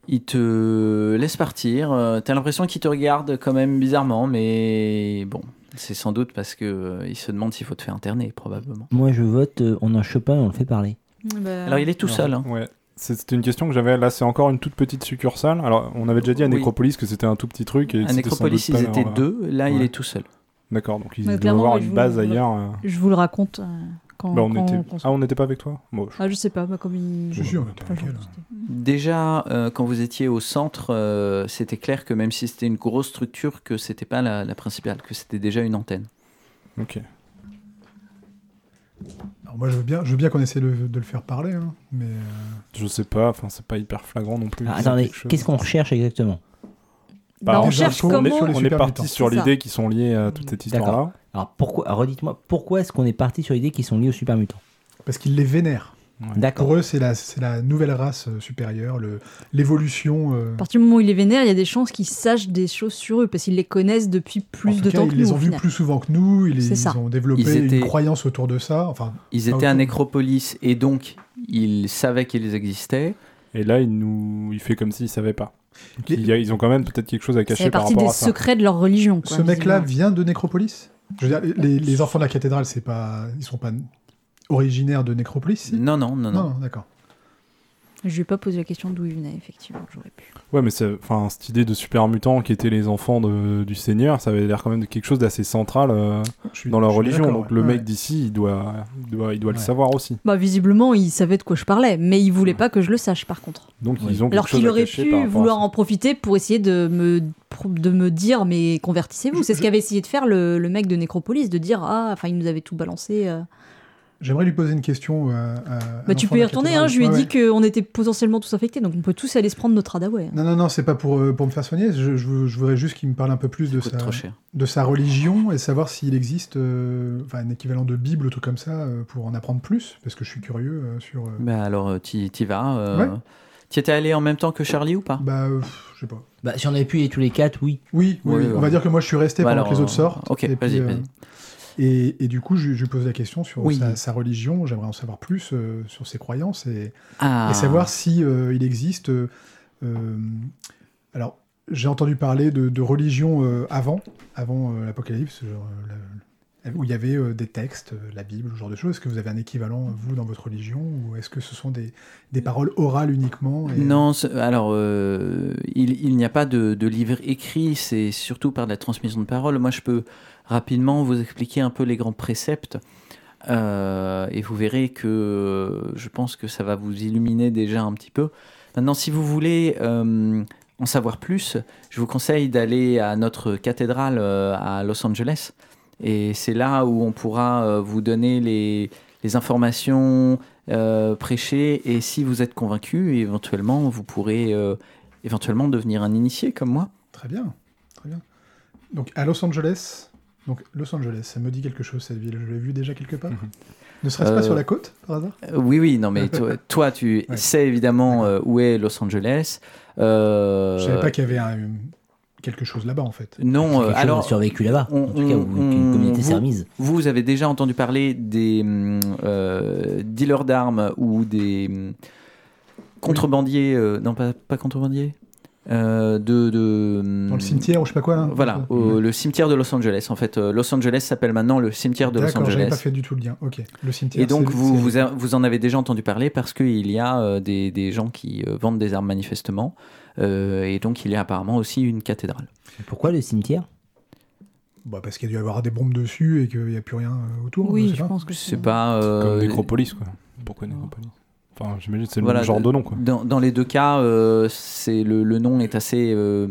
[0.07, 1.89] Il te laisse partir.
[2.23, 5.41] T'as l'impression qu'il te regarde quand même bizarrement, mais bon,
[5.77, 8.87] c'est sans doute parce que euh, il se demande s'il faut te faire interner, probablement.
[8.91, 10.97] Moi, je vote, euh, on en chope un et on le fait parler.
[11.41, 12.33] Bah, Alors il est tout Alors, seul.
[12.33, 12.43] hein.
[12.47, 12.67] Ouais.
[12.95, 13.97] C'est- C'était une question que j'avais.
[13.97, 15.59] Là, c'est encore une toute petite succursale.
[15.65, 16.53] Alors, on avait déjà dit à Oui.
[16.55, 17.93] Nécropolis que c'était un tout petit truc.
[17.95, 19.37] Et À doute ils étaient deux.
[19.49, 20.23] Là, il est tout seul.
[20.71, 22.51] D'accord, donc ils doivent avoir une base vous- ailleurs.
[22.51, 22.67] euh.
[22.83, 23.63] Je vous le raconte euh,
[24.17, 24.89] quand, Bah, on quand- était...
[24.89, 26.95] quand- Ah, on n'était pas avec toi Bon, je- Ah, je sais pas, bah, comme
[26.95, 27.33] il.
[27.33, 28.15] Je suis, on était Enfin, avec elle.
[28.69, 32.75] Déjà, euh, quand vous étiez au centre, euh, c'était clair que même si c'était une
[32.77, 36.05] grosse structure, que c'était pas la, la principale, que c'était déjà une antenne.
[36.79, 36.99] Ok.
[39.45, 41.53] Alors moi, je veux bien, je veux bien qu'on essaie de, de le faire parler,
[41.53, 42.19] hein, mais euh,
[42.75, 44.65] Je sais pas, enfin, c'est pas hyper flagrant non plus.
[44.67, 46.39] Ah, attendez, qu'est-ce qu'on recherche exactement?
[47.41, 48.47] Bah, Bah, on cherche info, on comment.
[48.47, 51.11] est, on est parti sur l'idée qui sont liées à toute cette histoire-là.
[51.35, 54.37] Alors, pourquoi, redites-moi, pourquoi est-ce qu'on est parti sur l'idée qu'ils sont liés aux super
[54.37, 54.59] mutants
[55.05, 55.95] parce qu'ils les vénèrent.
[56.37, 56.65] D'accord.
[56.67, 59.19] Pour eux, c'est la, c'est la nouvelle race euh, supérieure, le-
[59.53, 60.33] l'évolution.
[60.33, 62.07] euh, À partir du moment où il les vénère, il y a des chances qu'ils
[62.07, 64.97] sachent des choses sur eux parce qu'ils les connaissent depuis en plus tout de cas,
[64.99, 65.31] temps ils que les nous.
[65.31, 65.59] ont au vus final.
[65.59, 66.47] plus souvent que nous.
[66.47, 68.87] Ils, C'est ils ont développé Ils étaient- une croyance autour de ça.
[68.87, 69.73] Enfin, Ils étaient à.
[69.73, 71.15] Nécropolis et donc
[71.49, 73.13] ils savaient qu'ils existaient.
[73.53, 75.53] Et là, il nous, il fait comme s'il savait pas.
[75.97, 78.13] Donc, ils ont quand même peut-être quelque chose à cacher par partie rapport des à
[78.13, 78.25] ça.
[78.27, 79.19] secrets de leur religion.
[79.21, 80.89] quoi, ce mec-là vient de Nécropolis?
[81.19, 83.71] Je veux dire, les, les enfants de la cathédrale, c'est pas, ils sont pas
[84.49, 85.57] originaires de Nécropolis.
[85.57, 85.75] si?
[85.75, 86.49] Non, non, non, non.
[86.49, 86.85] non, d'accord.
[88.05, 89.81] Je lui ai pas posé la question d'où il venait, effectivement.
[89.93, 90.31] J'aurais pu.
[90.53, 90.69] Ouais, mais
[91.01, 94.45] enfin, cette idée de super mutants qui étaient les enfants de- du Seigneur, ça avait
[94.45, 96.21] l'air quand même de quelque chose d'assez central euh,
[96.53, 97.31] suis- dans leur religion.
[97.31, 97.67] Donc le ouais.
[97.67, 98.75] mec d'ici, il doit,
[99.05, 100.17] il doit, il doit le savoir aussi.
[100.23, 102.97] Bah, visiblement, il savait de quoi je parlais, mais il voulait pas que je le
[102.97, 103.69] sache, par contre.
[103.81, 107.21] Donc ils ont quelque Alors qu'il aurait pu vouloir en profiter pour essayer de me,
[107.65, 109.41] de me dire, mais convertissez-vous.
[109.43, 112.27] C'est ce qu'avait essayé de faire le, le mec de Nécropolis, de dire, ah, enfin,
[112.27, 113.27] il nous avait tout balancé.
[113.27, 113.41] euh.
[114.21, 115.29] J'aimerais lui poser une question.
[115.29, 117.61] euh, à- à Bah, tu peux y retourner, hein, je lui ai Ouais, dit qu'on
[117.63, 120.29] était potentiellement tous infectés, donc on peut tous aller se prendre notre Hadaway.
[120.33, 121.91] Non, non, non, c'est pas pour, euh, pour me faire soigner.
[121.91, 124.79] Je, je, veux- je voudrais juste qu'il me parle un peu plus de sa, de
[124.81, 128.87] religion et savoir s'il existe euh, enfin, un équivalent de Bible ou tout comme ça
[129.07, 131.25] pour en apprendre plus, parce que je suis curieux euh, sur.
[131.25, 132.77] euh, Bah alors, t'y t'y vas.
[132.77, 133.17] euh, Ouais.
[133.67, 135.19] T'y étais allé en même temps que Charlie ou pas?
[135.21, 135.59] Bah, euh,
[135.95, 136.21] je sais pas.
[136.43, 137.79] Bah, si on avait pu y aller tous les quatre, oui.
[137.93, 138.47] Oui, oui, Ouais, oui.
[138.47, 138.53] ouais.
[138.55, 140.29] on va dire que moi je suis resté Bah pendant alors, que les autres sortent.
[140.29, 141.01] ok, et, vas-y, puis, euh, vas-y.
[141.77, 143.75] Et, et du coup, je, lui pose la question sur Oui.
[143.77, 144.65] sa, sa religion.
[144.65, 147.49] J'aimerais en savoir plus euh, sur ses croyances et, Ah.
[147.51, 149.09] et savoir si euh, il existe.
[149.09, 149.27] euh,
[151.13, 151.37] alors,
[151.71, 153.99] j'ai entendu parler de, de religion avant,
[154.35, 155.95] avant l'Apocalypse, genre, la-
[156.73, 158.91] où il y avait euh, des textes, euh, la Bible, ce genre de choses.
[158.91, 161.71] Est-ce que vous avez un équivalent, vous, dans votre religion, ou est-ce que ce sont
[161.71, 161.91] des,
[162.41, 167.75] paroles orales uniquement et- Non, alors euh, il, n'y a pas de, de livre écrit,
[167.75, 169.59] c'est surtout par la transmission de parole.
[169.59, 170.03] Moi, je peux
[170.45, 172.77] rapidement vous expliquer un peu les grands préceptes
[173.49, 177.93] euh, et vous verrez que euh, je pense que ça va vous illuminer déjà un
[177.93, 178.29] petit peu.
[178.75, 180.43] Maintenant, si vous voulez euh,
[180.79, 181.57] en savoir plus,
[181.89, 185.51] je vous conseille d'aller à notre cathédrale euh, à Los Angeles.
[186.03, 188.89] Et c'est là où on pourra euh, vous donner les,
[189.23, 190.39] les informations
[190.69, 191.81] euh, prêcher.
[191.89, 194.75] Et si vous êtes convaincu, éventuellement, vous pourrez euh,
[195.23, 196.89] éventuellement devenir un initié comme moi.
[197.11, 197.53] Très bien,
[197.95, 198.19] très bien.
[198.93, 200.09] Donc à Los Angeles,
[200.47, 202.39] donc Los Angeles, ça me dit quelque chose cette ville.
[202.45, 203.31] Je l'ai vu déjà quelque part.
[203.31, 203.37] Mhm.
[204.03, 205.31] Ne serait-ce Euh, pas sur la côte par hasard?
[205.51, 207.37] Euh, oui, oui, non, mais toi, toi, tu Ouais.
[207.37, 209.59] sais évidemment euh, où est Los Angeles.
[209.97, 211.69] Euh, Je savais pas qu'il y avait un-
[212.45, 213.35] quelque chose là-bas en fait.
[213.43, 214.87] Non, euh, alors, a survécu là-bas.
[214.91, 216.65] on- en tout cas, on- qu'une communauté vous- s'est remise.
[216.77, 221.93] Vous avez déjà entendu parler des hum, euh, dealers d'armes ou des hum,
[223.01, 225.13] contrebandiers, euh, non pas, pas contrebandiers,
[225.71, 228.29] euh, de, de hum, Dans le cimetière ou je sais pas quoi là.
[228.33, 230.07] Voilà, au- le cimetière de Los Angeles.
[230.09, 232.67] En fait, Los Angeles s'appelle maintenant le cimetière de Los Angeles.
[232.69, 233.37] pas fait du tout le lien.
[233.41, 233.61] Ok.
[233.83, 234.23] Le cimetière.
[234.23, 237.19] Et donc, vous, vous, a- vous en avez déjà entendu parler parce qu'il y a
[237.19, 239.75] euh, des, des gens qui euh, vendent des armes manifestement.
[240.19, 242.47] Euh, et donc, il y a apparemment aussi une cathédrale.
[242.87, 243.67] Pourquoi le cimetière
[244.85, 246.81] Bah, parce qu'il y a dû y avoir des bombes dessus et qu'il n'y a
[246.81, 247.69] plus rien euh, autour.
[247.71, 248.07] Oui, je pas.
[248.07, 248.95] pense que C'est pas.
[249.01, 250.07] euh, Comme Nécropolis, quoi.
[250.45, 251.07] Pourquoi Nécropolis?
[251.57, 252.97] Enfin, j'imagine que c'est le Voilà, même genre de nom, quoi.
[252.99, 256.47] Dans, dans les deux cas, euh, c'est le, le nom est assez euh,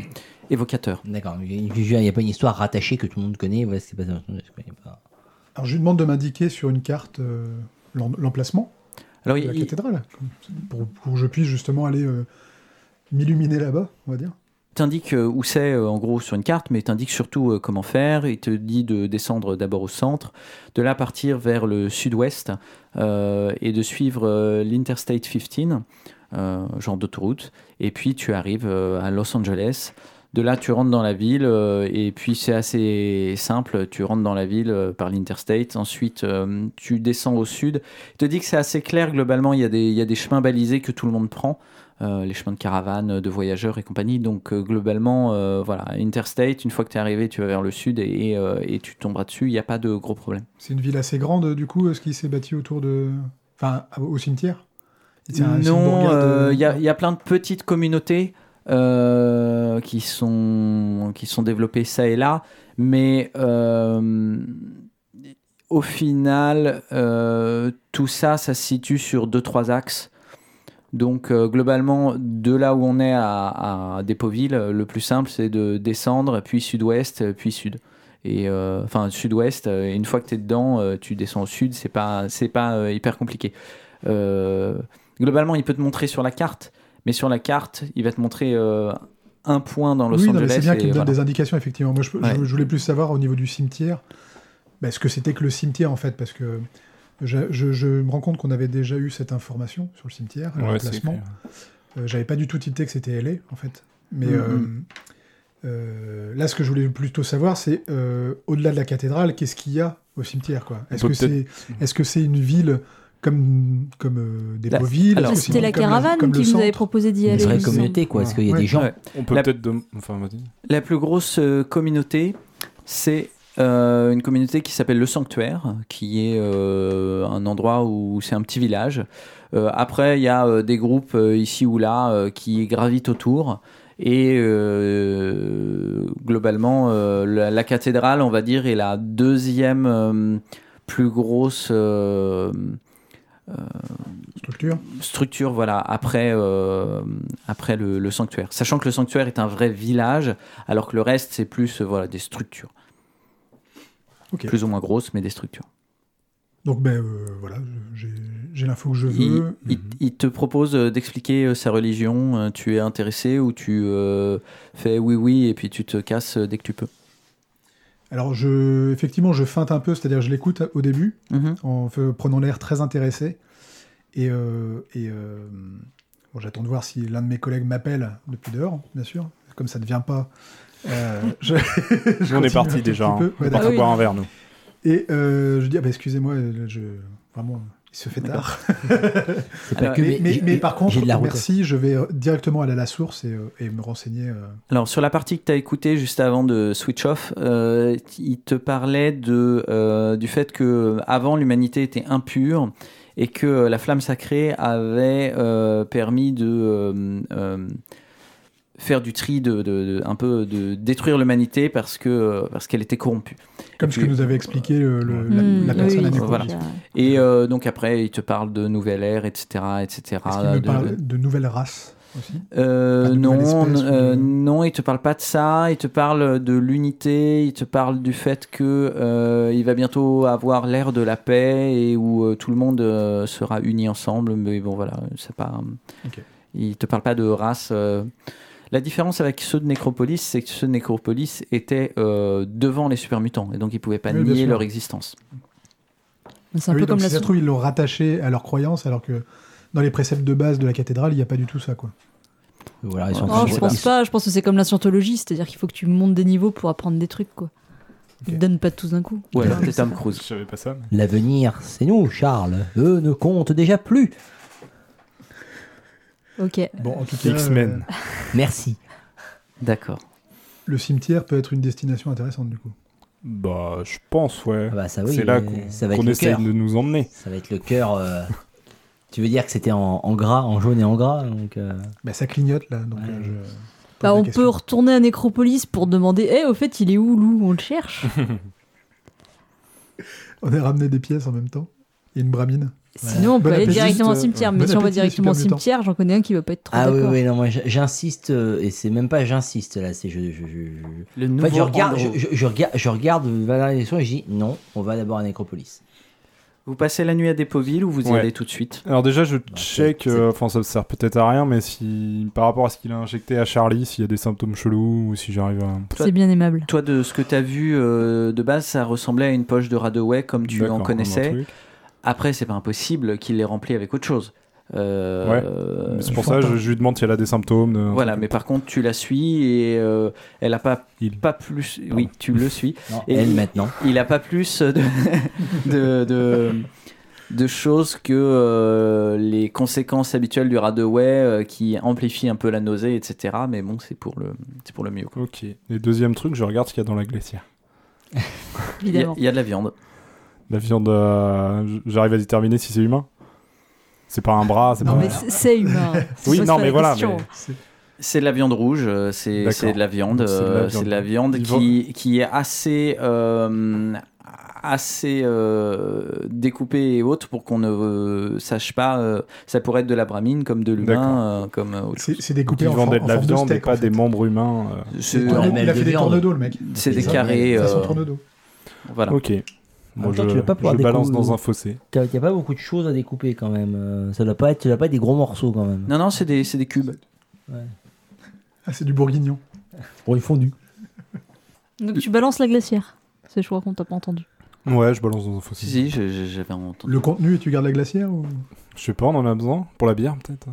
[0.50, 1.02] évocateur.
[1.04, 1.36] D'accord.
[1.42, 3.66] Il n'y a pas une histoire rattachée que tout le monde connaît.
[3.80, 4.22] C'est pas ça.
[4.28, 5.00] Je connais pas.
[5.56, 7.46] Alors je lui demande de m'indiquer sur une carte euh,
[7.94, 8.72] l'em- l'emplacement
[9.26, 10.02] de la il, cathédrale,
[10.68, 12.26] pour, pour que je puisse justement aller euh,
[13.14, 14.32] m'illuminer là-bas, on va dire.
[14.74, 17.82] t'indique euh, où c'est euh, en gros sur une carte, mais t'indique surtout euh, comment
[17.82, 18.26] faire.
[18.26, 20.32] Il te dit de descendre d'abord au centre,
[20.74, 22.52] de là partir vers le sud-ouest
[22.96, 25.80] et de suivre l'Interstate 15,
[26.34, 27.52] euh, genre d'autoroute.
[27.80, 29.92] Et puis tu arrives à Los Angeles.
[30.34, 33.86] De là, tu rentres dans la ville euh, et puis c'est assez simple.
[33.88, 35.76] Tu rentres dans la ville euh, par l'Interstate.
[35.76, 37.80] Ensuite, euh, tu descends au sud.
[38.14, 39.52] Il te dit que c'est assez clair globalement.
[39.52, 41.60] Il y, a des, il y a des chemins balisés que tout le monde prend.
[42.02, 44.18] euh, les chemins de caravane, de voyageurs et compagnie.
[44.18, 47.62] Donc euh, globalement, euh, voilà, Interstate, une fois que tu es arrivé, tu vas vers
[47.62, 50.44] le sud et, et, et tu tomberas dessus, il n'y a pas de gros problème.
[50.58, 53.10] C'est une ville assez grande, du coup, ce qui s'est bâti autour de...
[53.56, 54.66] Enfin, au cimetière?
[55.40, 58.34] Un- Non, il y, y a plein de petites communautés
[58.70, 62.42] euh, qui, sont, qui sont développées ça et là,
[62.78, 64.38] mais euh,
[65.68, 70.10] au final, euh, tout ça, ça se situe sur deux, trois axes.
[70.94, 73.48] Donc globalement, de là où on est à,
[73.98, 77.80] à le plus simple, c'est de descendre, puis sud-ouest, puis sud.
[78.24, 82.28] Et enfin sud-ouest, une fois que tu es dedans, tu descends au sud, c'est pas,
[82.52, 83.52] pas hyper compliqué.
[85.20, 86.72] Globalement, il peut te montrer sur la carte,
[87.06, 88.92] mais sur la carte, il va te montrer euh,
[89.44, 90.48] un point dans Los oui, Angeles.
[90.48, 91.12] c'est bien qu'il me donne voilà.
[91.12, 91.92] des indications, effectivement.
[91.92, 92.34] Moi, je, je- Ouais.
[92.42, 94.00] je voulais plus savoir au niveau du cimetière,
[94.82, 96.60] bah, ce que c'était que le cimetière, en fait, parce que
[97.20, 100.52] je, je- je me rends compte qu'on avait déjà eu cette information sur le cimetière,
[100.56, 101.12] Ouais, c'est l'emplacement.
[101.12, 101.22] clair.
[101.98, 103.84] Euh, J'avais pas du tout tilté que c'était LA, en fait.
[104.12, 104.34] Mais Mhm.
[104.34, 109.34] euh, euh, là, ce que je voulais plutôt savoir, c'est euh, au-delà de la cathédrale,
[109.34, 110.84] qu'est-ce qu'il y a au cimetière, quoi?
[110.90, 111.50] Est-ce peut que c'est peut-être-
[111.80, 112.80] est-ce que c'est une ville
[113.24, 116.72] comme comme euh, des c'est C'était une la comme caravane comme qui le nous avait
[116.72, 117.44] proposé d'y Une aller.
[117.44, 117.76] vraie me semble.
[117.76, 118.22] communauté, quoi.
[118.22, 118.60] Est-ce qu'il y a Ouais.
[118.60, 118.94] des gens Ouais.
[119.18, 119.66] On peut La- peut-être.
[119.96, 120.40] Enfin, vas-y.
[120.68, 122.34] La plus grosse euh, communauté,
[122.84, 128.34] c'est euh, une communauté qui s'appelle le Sanctuaire, qui est euh, un endroit où c'est
[128.34, 129.04] un petit village.
[129.54, 133.08] Euh, après, il y a euh, des groupes euh, ici ou là euh, qui gravitent
[133.08, 133.60] autour.
[134.00, 140.36] Et euh, globalement, euh, la, la cathédrale, on va dire, est la deuxième euh,
[140.86, 142.52] plus grosse euh,
[144.36, 144.78] structure.
[145.00, 147.02] Structure voilà après euh,
[147.46, 148.48] après le, le sanctuaire.
[148.50, 150.34] Sachant que le sanctuaire est un vrai village
[150.66, 152.70] alors que le reste c'est plus euh, voilà des structures.
[154.38, 155.66] Plus ou moins grosses mais des structures.
[156.64, 157.58] Donc, ben euh, voilà,
[157.92, 159.56] j'ai l'info que je il, veux.
[159.68, 164.38] il- il te propose d'expliquer sa religion tu es intéressé ou tu euh,
[164.74, 166.86] fais oui oui et puis tu te casses dès que tu peux?
[168.14, 171.56] Alors, je, effectivement, je feinte un peu, c'est-à-dire je l'écoute au début, Mhm.
[171.64, 173.38] en prenant l'air très intéressé.
[174.14, 175.38] Et, euh, et euh,
[176.32, 179.28] bon, j'attends de voir si l'un de mes collègues m'appelle depuis dehors, bien sûr.
[179.56, 180.30] Comme ça ne vient pas.
[180.86, 181.56] euh, je-
[182.20, 183.08] je on est parti déjà.
[183.08, 183.16] hein.
[183.18, 183.32] peu.
[183.40, 183.70] On Ouais, d'accord.
[183.70, 183.76] oui.
[183.76, 184.26] boire un verre, nous.
[184.84, 186.34] Et je dis, ah, bah, excusez-moi,
[186.68, 186.80] je,
[187.34, 187.60] vraiment,
[187.94, 188.58] il se fait tard.
[189.76, 190.00] Alors, que.
[190.02, 192.86] mais, mais- j'ai- mais par contre, de la merci, je vais directement aller à la
[192.86, 194.28] source et, euh, et me renseigner.
[194.30, 194.34] euh,
[194.70, 198.40] Alors, sur la partie que tu as écoutée juste avant de switch off, euh, il
[198.40, 202.72] te parlait de, euh, du fait que avant l'humanité était impure
[203.16, 207.68] et que euh, la flamme sacrée avait euh, permis de euh, euh,
[208.78, 212.82] faire du tri, de, de- de- un peu de détruire l'humanité parce que parce qu'elle
[212.82, 213.36] était corrompue.
[213.78, 216.46] Comme ce que nous avait expliqué le- le- la, Hmm, la personne oui, Voilà.
[216.94, 220.20] Et euh, donc après, il te parle de nouvelle ère, etc., etc.
[220.54, 222.32] Me de- parle de nouvelles races aussi?
[222.56, 225.70] Euh, non, espèce euh, non, il te parle pas de ça.
[225.70, 227.44] Il te parle de l'unité.
[227.46, 231.74] Il te parle du fait que euh, il va bientôt avoir l'ère de la paix
[231.74, 234.34] et où euh, tout le monde euh, sera uni ensemble.
[234.36, 235.60] Mais bon, voilà, c'est pas.
[236.54, 237.72] Il te parle pas de race.
[238.74, 238.78] Euh.
[238.78, 242.96] La différence avec ceux de Nécropolis, c'est que ceux de Nécropolis étaient euh, devant les
[242.96, 245.14] super mutants et donc ils pouvaient pas Oui, nier leur existence.
[246.56, 247.58] C'est un Ah oui, peu donc comme si la ça se sou- trouve, ils l'ont
[247.58, 249.24] rattaché à leur croyance, alors que
[249.74, 251.74] dans les préceptes de base de la cathédrale, il n'y a pas du tout ça.
[251.74, 251.90] Quoi.
[252.82, 254.04] Voilà, ils sont je pense pas.
[254.04, 256.50] Je pense que c'est comme la scientologie, c'est-à-dire qu'il faut que tu montes des niveaux
[256.52, 257.50] pour apprendre des trucs, quoi.
[258.28, 259.20] Ils te donnent pas tous d'un coup.
[259.34, 259.90] Ouais, c'est Tom.
[259.92, 260.18] Cruise.
[260.18, 260.76] Je savais pas ça.
[260.92, 262.64] mais- L'avenir, c'est nous, Charles.
[262.76, 264.10] Eux ne comptent déjà plus.
[266.38, 266.60] Ok.
[266.82, 267.84] Bon, en tout cas, X-Men.
[268.34, 268.76] Merci.
[269.62, 269.98] D'accord.
[270.66, 272.72] le cimetière peut être une destination intéressante du coup.
[273.22, 274.68] Bah, je pense, ouais.
[274.72, 275.14] Ah bah ça oui.
[275.14, 276.40] c'est là qu'on ça va être qu'on le essaye cœur.
[276.40, 277.08] de nous emmener.
[277.12, 277.94] Ça va être le cœur.
[277.94, 278.22] euh,
[279.10, 281.72] Tu veux dire que c'était en, en gras, en jaune et en gras donc, euh,
[282.02, 283.06] Bah, ça clignote là, donc Ouais.
[283.08, 283.30] euh, je.
[283.30, 283.48] pose
[284.02, 284.42] Bah, la on question.
[284.42, 287.40] peut retourner à Nécropolis pour demander Eh, au fait, il est où, Lou?
[287.44, 288.04] On le cherche
[290.42, 291.68] On a ramené des pièces en même temps.
[292.16, 292.70] et une bramine.
[292.96, 294.52] Sinon, on peut Bon aller appétit, directement au euh, cimetière.
[294.52, 296.62] bon Mais si on va directement au cimetière, j'en connais un qui va pas être
[296.64, 300.08] trop Ah oui, oui, non, moi j'insiste, euh, et c'est même pas j'insiste là, c'est
[300.08, 302.18] je, je, je, je- Le En nouveau fait, je regarde, je, Andro.
[302.18, 305.80] je- je regarde, je regarde l'élection et je dis non, on va d'abord à Nécropolis.
[306.66, 308.20] Vous passez la nuit à Dépoville ou vous y Ouais.
[308.20, 308.82] allez tout de suite?
[308.86, 309.60] Alors déjà, je c'est-
[309.98, 312.90] check, euh, enfin ça sert peut-être à rien, mais si par rapport à ce qu'il
[312.92, 315.72] a injecté à Charlie, s'il y a des symptômes chelous ou si j'arrive à...
[315.98, 316.64] C'est bien aimable.
[316.68, 319.68] Toi, de ce que tu as vu euh, de base, ça ressemblait à une poche
[319.68, 321.44] de Radaway comme tu en comme un connaissais.
[322.04, 324.32] Après, c'est pas impossible qu'il l'ait rempli avec autre chose.
[324.74, 326.02] Euh, Ouais.
[326.02, 327.74] C'est pour ça que je, je lui demande si elle a des symptômes.
[327.74, 331.18] de- Voilà, mais par contre, tu la suis et euh, elle a pas, Il.
[331.18, 331.80] pas plus.
[331.90, 332.74] Oui, tu le suis.
[332.90, 333.68] Non, Et elle il- maintenant.
[333.84, 334.72] Il a pas plus de,
[335.66, 336.52] de, de,
[337.30, 342.60] de choses que euh, les conséquences habituelles du Radaway euh, qui amplifient un peu la
[342.60, 343.36] nausée, etc.
[343.48, 344.32] Mais bon, c'est pour le,
[344.64, 345.06] c'est pour le mieux.
[345.06, 345.22] quoi.
[345.24, 345.44] Ok.
[345.44, 347.44] Et deuxième truc, je regarde ce qu'il y a dans la glacière.
[348.14, 348.22] Il y, a,
[348.88, 349.14] Évidemment.
[349.18, 349.72] il y a de la viande.
[350.50, 353.06] La viande, euh, j'arrive à déterminer si c'est humain.
[354.08, 354.98] C'est pas un bras, c'est Non, pas.
[355.00, 355.92] Mais c'est- c'est humain.
[356.26, 357.52] Oui, non, mais voilà, mais- C'est-
[358.00, 360.66] C'est de la viande rouge, euh, c'est c'est de la viande, C'est de la euh,
[360.66, 360.70] viande.
[360.70, 363.94] c'est de la viande Ils qui, qui est assez, euh,
[364.64, 368.98] assez euh, découpée et haute pour qu'on ne euh, sache pas.
[368.98, 372.34] euh, ça pourrait être de la bramine, comme de l'humain, euh, comme autre C'est c'est
[372.34, 373.80] découpé en, de la forme de viande et pas en fait.
[373.82, 374.66] des membres humains.
[374.72, 374.98] euh.
[375.00, 376.58] C'est Il a fait des tournedos, le mec.
[376.74, 377.56] c'est des carrés.
[377.58, 378.18] Façon euh, tournedos.
[378.92, 379.12] voilà.
[379.12, 379.32] Ok.
[379.96, 381.76] Moi, temps, je, tu vas pas pouvoir je balance dans un fossé.
[381.94, 383.74] Il n'y a pas beaucoup de choses à découper quand même.
[383.76, 385.84] euh, Ça doit pas être, ça doit pas être des gros morceaux quand même.
[385.88, 386.90] Non, non, c'est des, c'est des cubes.
[388.66, 389.38] Ah, c'est du bourguignon.
[390.04, 390.52] Pour une fondue.
[391.80, 392.96] Donc tu balances la glacière.
[393.28, 394.24] C'est je crois qu'on t'a pas entendu.
[394.66, 395.66] Ouais, je balance dans un fossé.
[395.66, 396.92] Si, j'avais entendu.
[396.92, 398.24] Le contenu, et tu gardes la glacière ou...
[398.76, 400.46] Je sais pas, on en a besoin Pour la bière, peut-être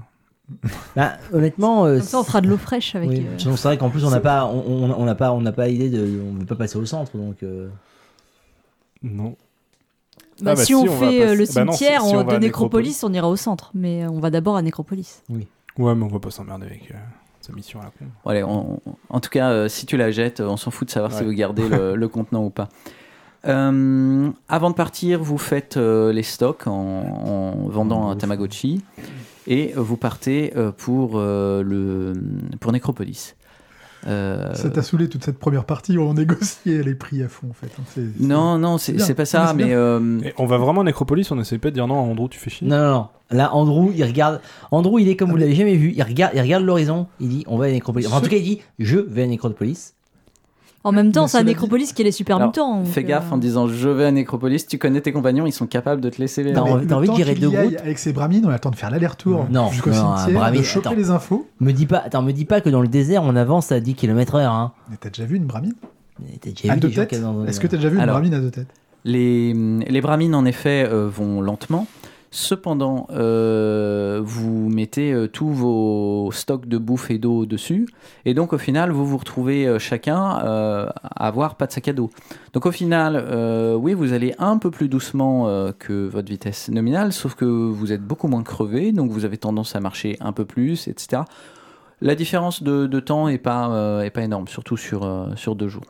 [0.98, 3.10] Bah, honnêtement, euh, Comme ça, on fera de l'eau fraîche avec.
[3.10, 3.26] oui.
[3.26, 5.40] euh, Sinon, c'est vrai qu'en plus on n'a pas, on, on- on n'a pas, on
[5.40, 7.42] n'a pas idée de, on veut pas passer au centre donc.
[7.44, 7.70] euh,
[9.04, 9.36] Non.
[10.42, 11.78] Bah, Ah bah si, on, si, on va fait euh, passer- le bah non, si-
[11.80, 13.72] cimetière si on de Nécropolis, on ira au centre.
[13.74, 15.22] Mais euh, on va d'abord à Nécropolis.
[15.30, 15.46] Ouais,
[15.96, 16.96] mais on va pas s'emmerder avec euh,
[17.42, 18.06] sa mission à la con.
[18.24, 18.80] Bon, allez, on-
[19.10, 21.32] en tout cas, euh, si tu la jettes, on s'en fout de savoir si vous
[21.34, 22.70] gardez le, le contenant ou pas.
[23.48, 28.84] Euh, avant de partir, vous faites euh, les stocks en, en vendant un Tamagotchi
[29.48, 32.14] et vous partez euh, pour, euh, le,
[32.60, 33.36] pour Nécropolis.
[34.08, 37.48] Euh, Ça t'a saoulé toute cette première partie où on négociait les prix à fond,
[37.50, 37.68] en fait.
[37.94, 39.06] C'est- c'est- non, non, c'est C'est bien.
[39.06, 41.70] c'est pas ça, mais mais euh, Et on va vraiment à Nécropolis, on essaye pas
[41.70, 43.08] de dire non à Andrew, tu fais chier Non, non, non.
[43.30, 44.42] Là, Andrew, il regarde.
[44.72, 45.94] Andrew, il est comme vous l'avez jamais vu.
[45.96, 47.08] Il regarde, il regarde l'horizon.
[47.22, 48.08] Il dit, on va à Nécropolis.
[48.08, 49.94] Enfin, en tout cas, il dit, je vais à Nécropolis.
[50.84, 53.32] En même temps, Mais c'est à Nécropolis qui est les super Alors, donc, fais gaffe
[53.32, 56.10] euh, en disant je vais à Nécropolis, tu connais tes compagnons, ils sont capables de
[56.10, 56.54] te laisser les.
[56.54, 58.14] T'as envie- le t'as envie de temps virer qu'il de y aille Groot Avec ses
[58.14, 60.98] bramines, on a le temps de faire l'aller-retour Non, jusqu'au cimetière, bramine, de choper attends.
[60.98, 61.48] les infos.
[61.60, 63.94] Me dis pas, attends, me dis pas que dans le désert, on avance à 10
[63.94, 64.72] km heure, hein.
[64.90, 65.74] Mais t'as déjà vu une bramine
[66.44, 67.14] déjà À vu deux têtes
[67.48, 68.68] Est-ce que t'as déjà vu une bramine à deux têtes?
[69.04, 71.88] Les, les bramines, en effet, euh, vont lentement.
[72.34, 77.90] Cependant, euh, vous mettez euh, tous vos stocks de bouffe et d'eau dessus.
[78.24, 80.94] Et donc, au final, vous vous retrouvez euh, chacun à
[81.28, 82.10] avoir pas de sac à dos.
[82.54, 83.22] Donc, au final,
[83.78, 88.02] oui, vous allez un peu plus doucement que votre vitesse nominale, sauf que vous êtes
[88.02, 88.94] beaucoup moins crevé.
[88.94, 91.24] Donc, vous avez tendance à marcher un peu plus, etc.
[92.00, 95.84] La différence de, temps est pas, est pas énorme, surtout sur, sur deux jours.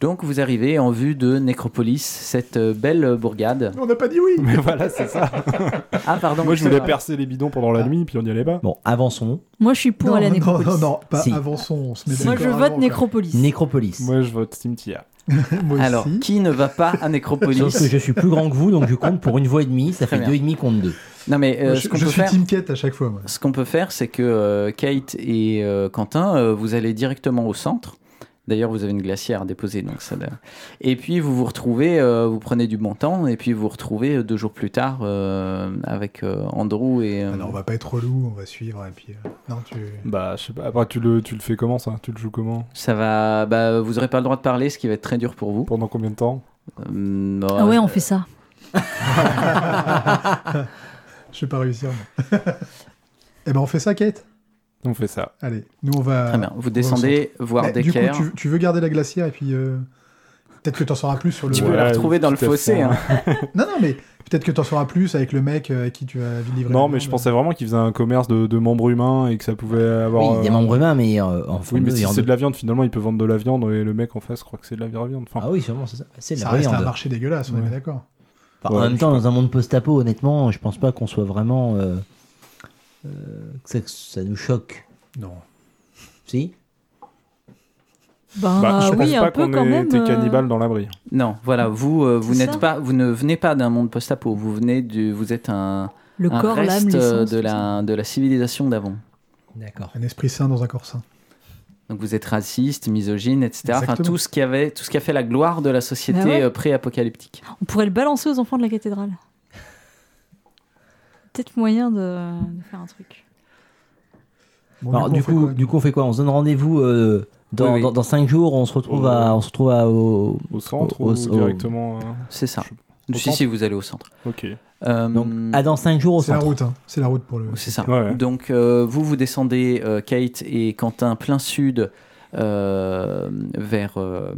[0.00, 3.72] Donc vous arrivez en vue de Nécropolis, cette euh, belle bourgade.
[3.80, 5.30] On n'a pas dit oui Mais voilà, c'est ça.
[6.06, 6.44] Ah pardon.
[6.44, 6.86] Moi, je voulais vrai.
[6.86, 8.60] percer les bidons pendant la nuit, puis on y allait pas.
[8.62, 9.40] Bon, avançons.
[9.58, 10.66] Moi, je suis pour non, aller à non, Nécropolis.
[10.68, 11.32] non, non, pas Si.
[11.32, 13.34] avançons, on se met Moi, je d'accord vote avant, Nécropolis.
[13.34, 14.00] Nécropolis.
[14.00, 15.04] Moi, je vote cimetière.
[15.28, 15.36] quoi.
[15.64, 16.20] Moi Alors, aussi.
[16.20, 18.86] qui ne va pas à Nécropolis Sauf que je suis plus grand que vous, donc
[18.86, 19.92] je compte pour une voix et demie.
[19.94, 20.28] Ça Très fait bien.
[20.28, 20.94] deux et demi contre deux.
[21.26, 22.94] Non mais euh, Moi, ce je qu'on je peut suis faire, Team Kate à chaque
[22.94, 23.10] fois.
[23.10, 23.22] Moi.
[23.26, 27.48] ce qu'on peut faire, c'est que euh, Kate et euh, Quentin, euh, vous allez directement
[27.48, 27.96] au centre.
[28.48, 30.14] D'ailleurs, vous avez une glacière à déposer, donc ça.
[30.80, 33.68] Et puis vous vous retrouvez, euh, vous prenez du bon temps, et puis vous vous
[33.68, 37.24] retrouvez euh, deux jours plus tard euh, avec euh, Andrew et.
[37.24, 39.08] euh, Ah non, on va pas être relou, on va suivre et puis.
[39.24, 39.76] euh, Non, tu.
[40.04, 40.64] Bah, je sais pas.
[40.66, 41.96] Après, tu le, tu le fais comment ça?
[42.02, 42.68] Tu le joues comment?
[42.72, 43.46] Ça va.
[43.46, 45.50] Bah, vous aurez pas le droit de parler, ce qui va être très dur pour
[45.52, 45.64] vous.
[45.64, 46.42] Pendant combien de temps?
[46.92, 48.26] Euh, Ah ouais, on fait ça.
[51.32, 51.90] Je vais pas réussir.
[52.32, 54.24] eh ben, on fait ça, Kate?
[54.86, 55.32] On fait ça.
[55.42, 56.28] Allez, nous on va.
[56.28, 56.52] Très bien.
[56.56, 58.12] Vous descendez voir Mais du coup, Decker.
[58.16, 59.52] tu, tu veux garder la glacière et puis.
[59.54, 59.76] euh,
[60.62, 61.54] Peut-être que t'en sauras plus sur le.
[61.54, 62.80] Tu peux Ouais, la retrouver dans le fossé.
[62.82, 62.90] hein.
[63.54, 63.92] Non, non, mais
[64.28, 66.72] peut-être que t'en sauras plus avec le mec euh, à qui tu vas livrer.
[66.72, 67.02] Non, mais viande.
[67.02, 69.80] je pensais vraiment qu'ils faisaient un commerce de, de membres humains et que ça pouvait
[69.80, 70.38] avoir.
[70.38, 72.14] Oui, des euh, membres humains, mais euh, en Oui, mais si viande.
[72.14, 74.20] c'est de la viande, finalement, il peut vendre de la viande et le mec en
[74.20, 75.26] face croit que c'est de la vraie viande.
[75.32, 76.04] Enfin, Ah oui, sûrement, c'est ça.
[76.18, 76.84] C'est de Ça reste un viande.
[76.84, 77.70] marché dégueulasse, on est Ouais.
[77.70, 78.02] d'accord.
[78.64, 81.22] Enfin, Ouais, en même temps, dans un monde post-apo, honnêtement, je pense pas qu'on soit
[81.24, 81.76] vraiment.
[83.06, 83.52] Euh,
[83.82, 84.86] que ça, nous choque.
[85.18, 85.32] Non.
[86.26, 86.52] Si
[88.36, 89.86] Ben Bah, je oui, pense un pas peu qu'on quand ait même.
[89.86, 90.88] été euh, cannibales dans l'abri.
[91.12, 94.34] Non, voilà, vous, euh, vous n'êtes pas, vous ne venez pas d'un monde post-apo.
[94.34, 98.68] Vous venez du, vous êtes un, Le un corps, reste de la, de la civilisation
[98.68, 98.96] d'avant.
[99.54, 99.90] D'accord.
[99.94, 101.02] Un esprit sain dans un corps sain.
[101.88, 103.74] Donc vous êtes raciste, misogyne, etc.
[103.76, 106.18] Enfin, tout ce qui avait, tout ce qui a fait la gloire de la société
[106.18, 106.42] Bah ouais.
[106.42, 107.42] euh, pré-apocalyptique.
[107.62, 109.10] On pourrait le balancer aux enfants de la cathédrale.
[111.36, 113.24] Peut-être moyen de, de faire un truc.
[114.82, 116.04] Bon, Alors, du coup, du coup, on fait quoi?
[116.04, 117.82] On se donne rendez-vous euh, dans, Oui, oui.
[117.82, 118.54] dans, dans 5 jours.
[118.54, 120.38] On se retrouve, Au- à, on se retrouve à, au.
[120.52, 121.98] Au centre Au- ou au- directement.
[121.98, 122.62] euh, C'est ça.
[123.10, 124.10] Au Si, centre si, vous allez au centre.
[124.26, 124.46] Ok.
[124.86, 126.46] Euh, Donc, à dans 5 jours au C'est la centre.
[126.48, 126.74] route, hein.
[126.86, 127.48] C'est la route pour le.
[127.54, 127.84] C'est ça.
[127.88, 128.14] Ouais, ouais.
[128.14, 131.90] Donc euh, vous, vous descendez, euh, Kate et Quentin, plein sud,
[132.34, 134.32] euh, vers, euh,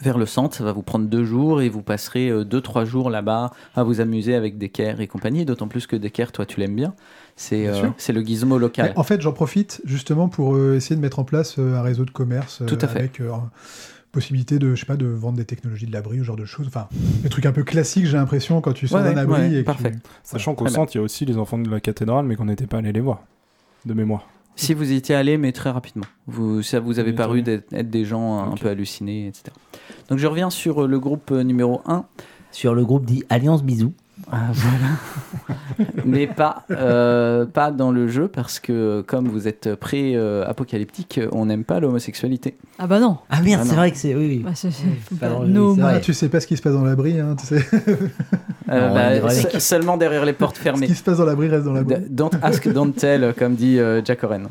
[0.00, 0.54] vers le centre.
[0.56, 3.82] Ça va vous prendre deux jours et vous passerez euh, deux, trois jours là-bas à
[3.82, 5.44] vous amuser avec Decker et compagnie.
[5.44, 6.94] D'autant plus que Decker, toi, tu l'aimes bien.
[7.36, 8.90] C'est Bien euh, le gizmo local.
[8.94, 11.82] Mais En fait, j'en profite justement pour euh, essayer de mettre en place euh, un
[11.82, 12.98] réseau de commerce euh, Tout à fait.
[12.98, 13.30] avec euh,
[14.12, 16.44] possibilité de, je sais pas, de vendre des technologies de l'abri, ou ce genre de
[16.46, 16.66] choses.
[16.66, 16.88] Enfin,
[17.22, 19.40] des trucs un peu classiques, j'ai l'impression, quand tu sors Ouais, d'un abri.
[19.42, 19.92] ouais, et parfait.
[19.92, 22.46] tu- Sachant qu'au centre, il y a aussi les enfants de la cathédrale, mais qu'on
[22.46, 23.20] n'était pas allé les voir.
[23.86, 24.26] De mémoire.
[24.58, 26.06] Si vous y étiez allé, mais très rapidement.
[26.26, 29.54] Vous, ça vous avait paru d'être être des gens un peu hallucinés, etc.
[30.08, 32.04] Donc je reviens sur euh, le groupe euh, numéro 1.
[32.50, 33.92] Sur le groupe dit Alliance Bisous.
[34.30, 35.88] Ah, voilà.
[36.04, 41.64] Mais pas, euh, pas dans le jeu parce que comme vous êtes pré-apocalyptique, on n'aime
[41.64, 42.56] pas l'homosexualité.
[42.78, 43.18] Ah bah non.
[43.30, 44.14] Ah merde, Ah c'est vrai que c'est.
[44.14, 44.38] Oui, oui.
[44.44, 45.88] Bah, c'est- c'est- faut pas pas- dans le- no, oui, c'est moi.
[45.90, 46.00] Ah, vrai.
[46.02, 47.64] tu sais pas ce qui se passe dans l'abri, hein, tu sais.
[48.70, 48.88] Euh,
[49.20, 50.86] Non, bah, se- seulement derrière les portes ce fermées.
[50.88, 51.96] qui se passe dans l'abri reste dans l'abri.
[52.10, 54.48] Don't ask, don't tell, comme dit euh, Jack Oren.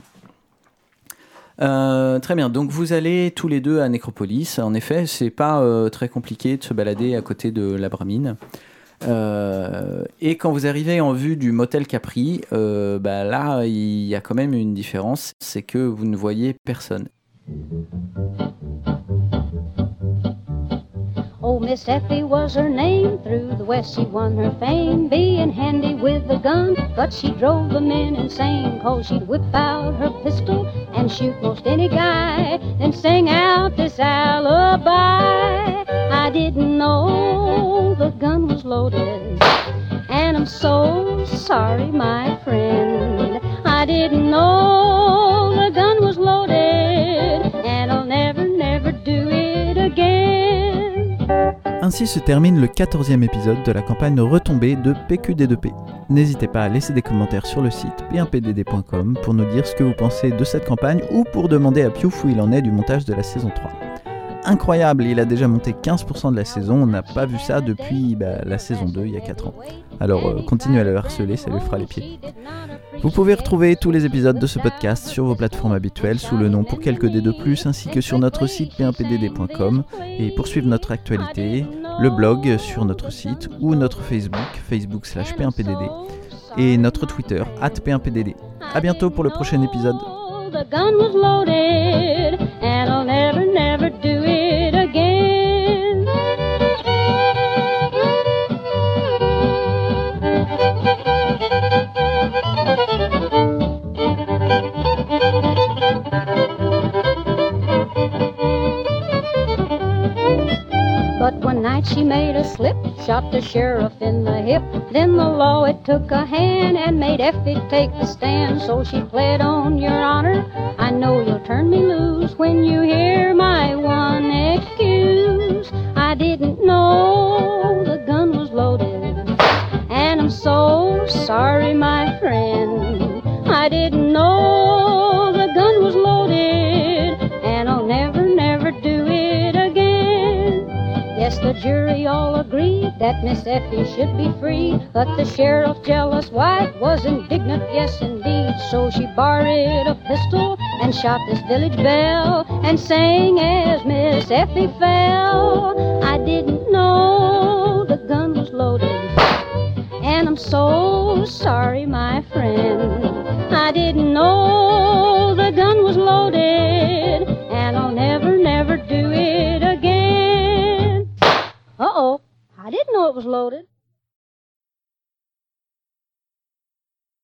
[1.61, 4.57] Euh, très bien, donc vous allez tous les deux à Nécropolis.
[4.59, 8.37] En effet, c'est pas euh, très compliqué de se balader à côté de la Bramine.
[9.05, 14.15] Euh, et quand vous arrivez en vue du motel Capri, euh, bah là, il y
[14.15, 17.07] a quand même une différence, c'est que vous ne voyez personne.
[21.49, 23.19] Oh, Miss Effie was her name.
[23.23, 26.75] Through the West she won her fame, being handy with the gun.
[26.95, 31.65] But she drove the men insane, cause she'd whip out her pistol and shoot most
[31.65, 35.85] any guy, then sing out this alibi.
[36.11, 39.41] I didn't know the gun was loaded,
[40.09, 43.39] and I'm so sorry, my friend.
[43.65, 51.27] I didn't know the gun was loaded, and I'll never, never do it again.
[51.81, 55.71] Ainsi se termine le 14e épisode de la campagne Retombée de PQD2P.
[56.09, 59.83] N'hésitez pas à laisser des commentaires sur le site p1pdd.com pour nous dire ce que
[59.83, 62.71] vous pensez de cette campagne ou pour demander à Piouf où il en est du
[62.71, 63.86] montage de la saison 3.
[64.45, 68.15] Incroyable, il a déjà monté 15% de la saison, on n'a pas vu ça depuis
[68.15, 69.53] bah, la saison 2 il y a 4 ans.
[69.99, 72.19] Alors euh, continuez à le harceler, ça lui fera les pieds.
[73.01, 76.49] Vous pouvez retrouver tous les épisodes de ce podcast sur vos plateformes habituelles sous le
[76.49, 79.83] nom pour quelques dés de plus ainsi que sur notre site p1pdd.com
[80.19, 81.65] et pour suivre notre actualité,
[81.99, 85.89] le blog sur notre site ou notre Facebook, Facebook slash p1pdd
[86.57, 88.35] et notre Twitter, at p1pdd.
[88.73, 89.97] A bientôt pour le prochain épisode.
[90.51, 93.86] The gun was loaded, and I'll never, never
[111.67, 114.63] night she made a slip, shot the sheriff in the hip.
[114.93, 118.61] Then the law it took a hand and made Effie take the stand.
[118.61, 120.39] So she pled on your honor.
[120.77, 125.69] I know you'll turn me loose when you hear my one excuse.
[126.07, 129.03] I didn't know the gun was loaded,
[129.89, 133.21] and I'm so sorry, my friend.
[133.63, 134.36] I didn't know
[141.61, 147.05] jury all agreed that Miss Effie should be free, but the sheriff's jealous wife was
[147.05, 148.53] indignant, yes indeed.
[148.71, 154.67] So she borrowed a pistol and shot this village belle and sang as Miss Effie
[154.79, 156.03] fell.
[156.03, 158.89] I didn't know the gun was loaded,
[160.03, 163.53] and I'm so sorry, my friend.
[163.53, 164.96] I didn't know
[173.17, 173.65] was loaded.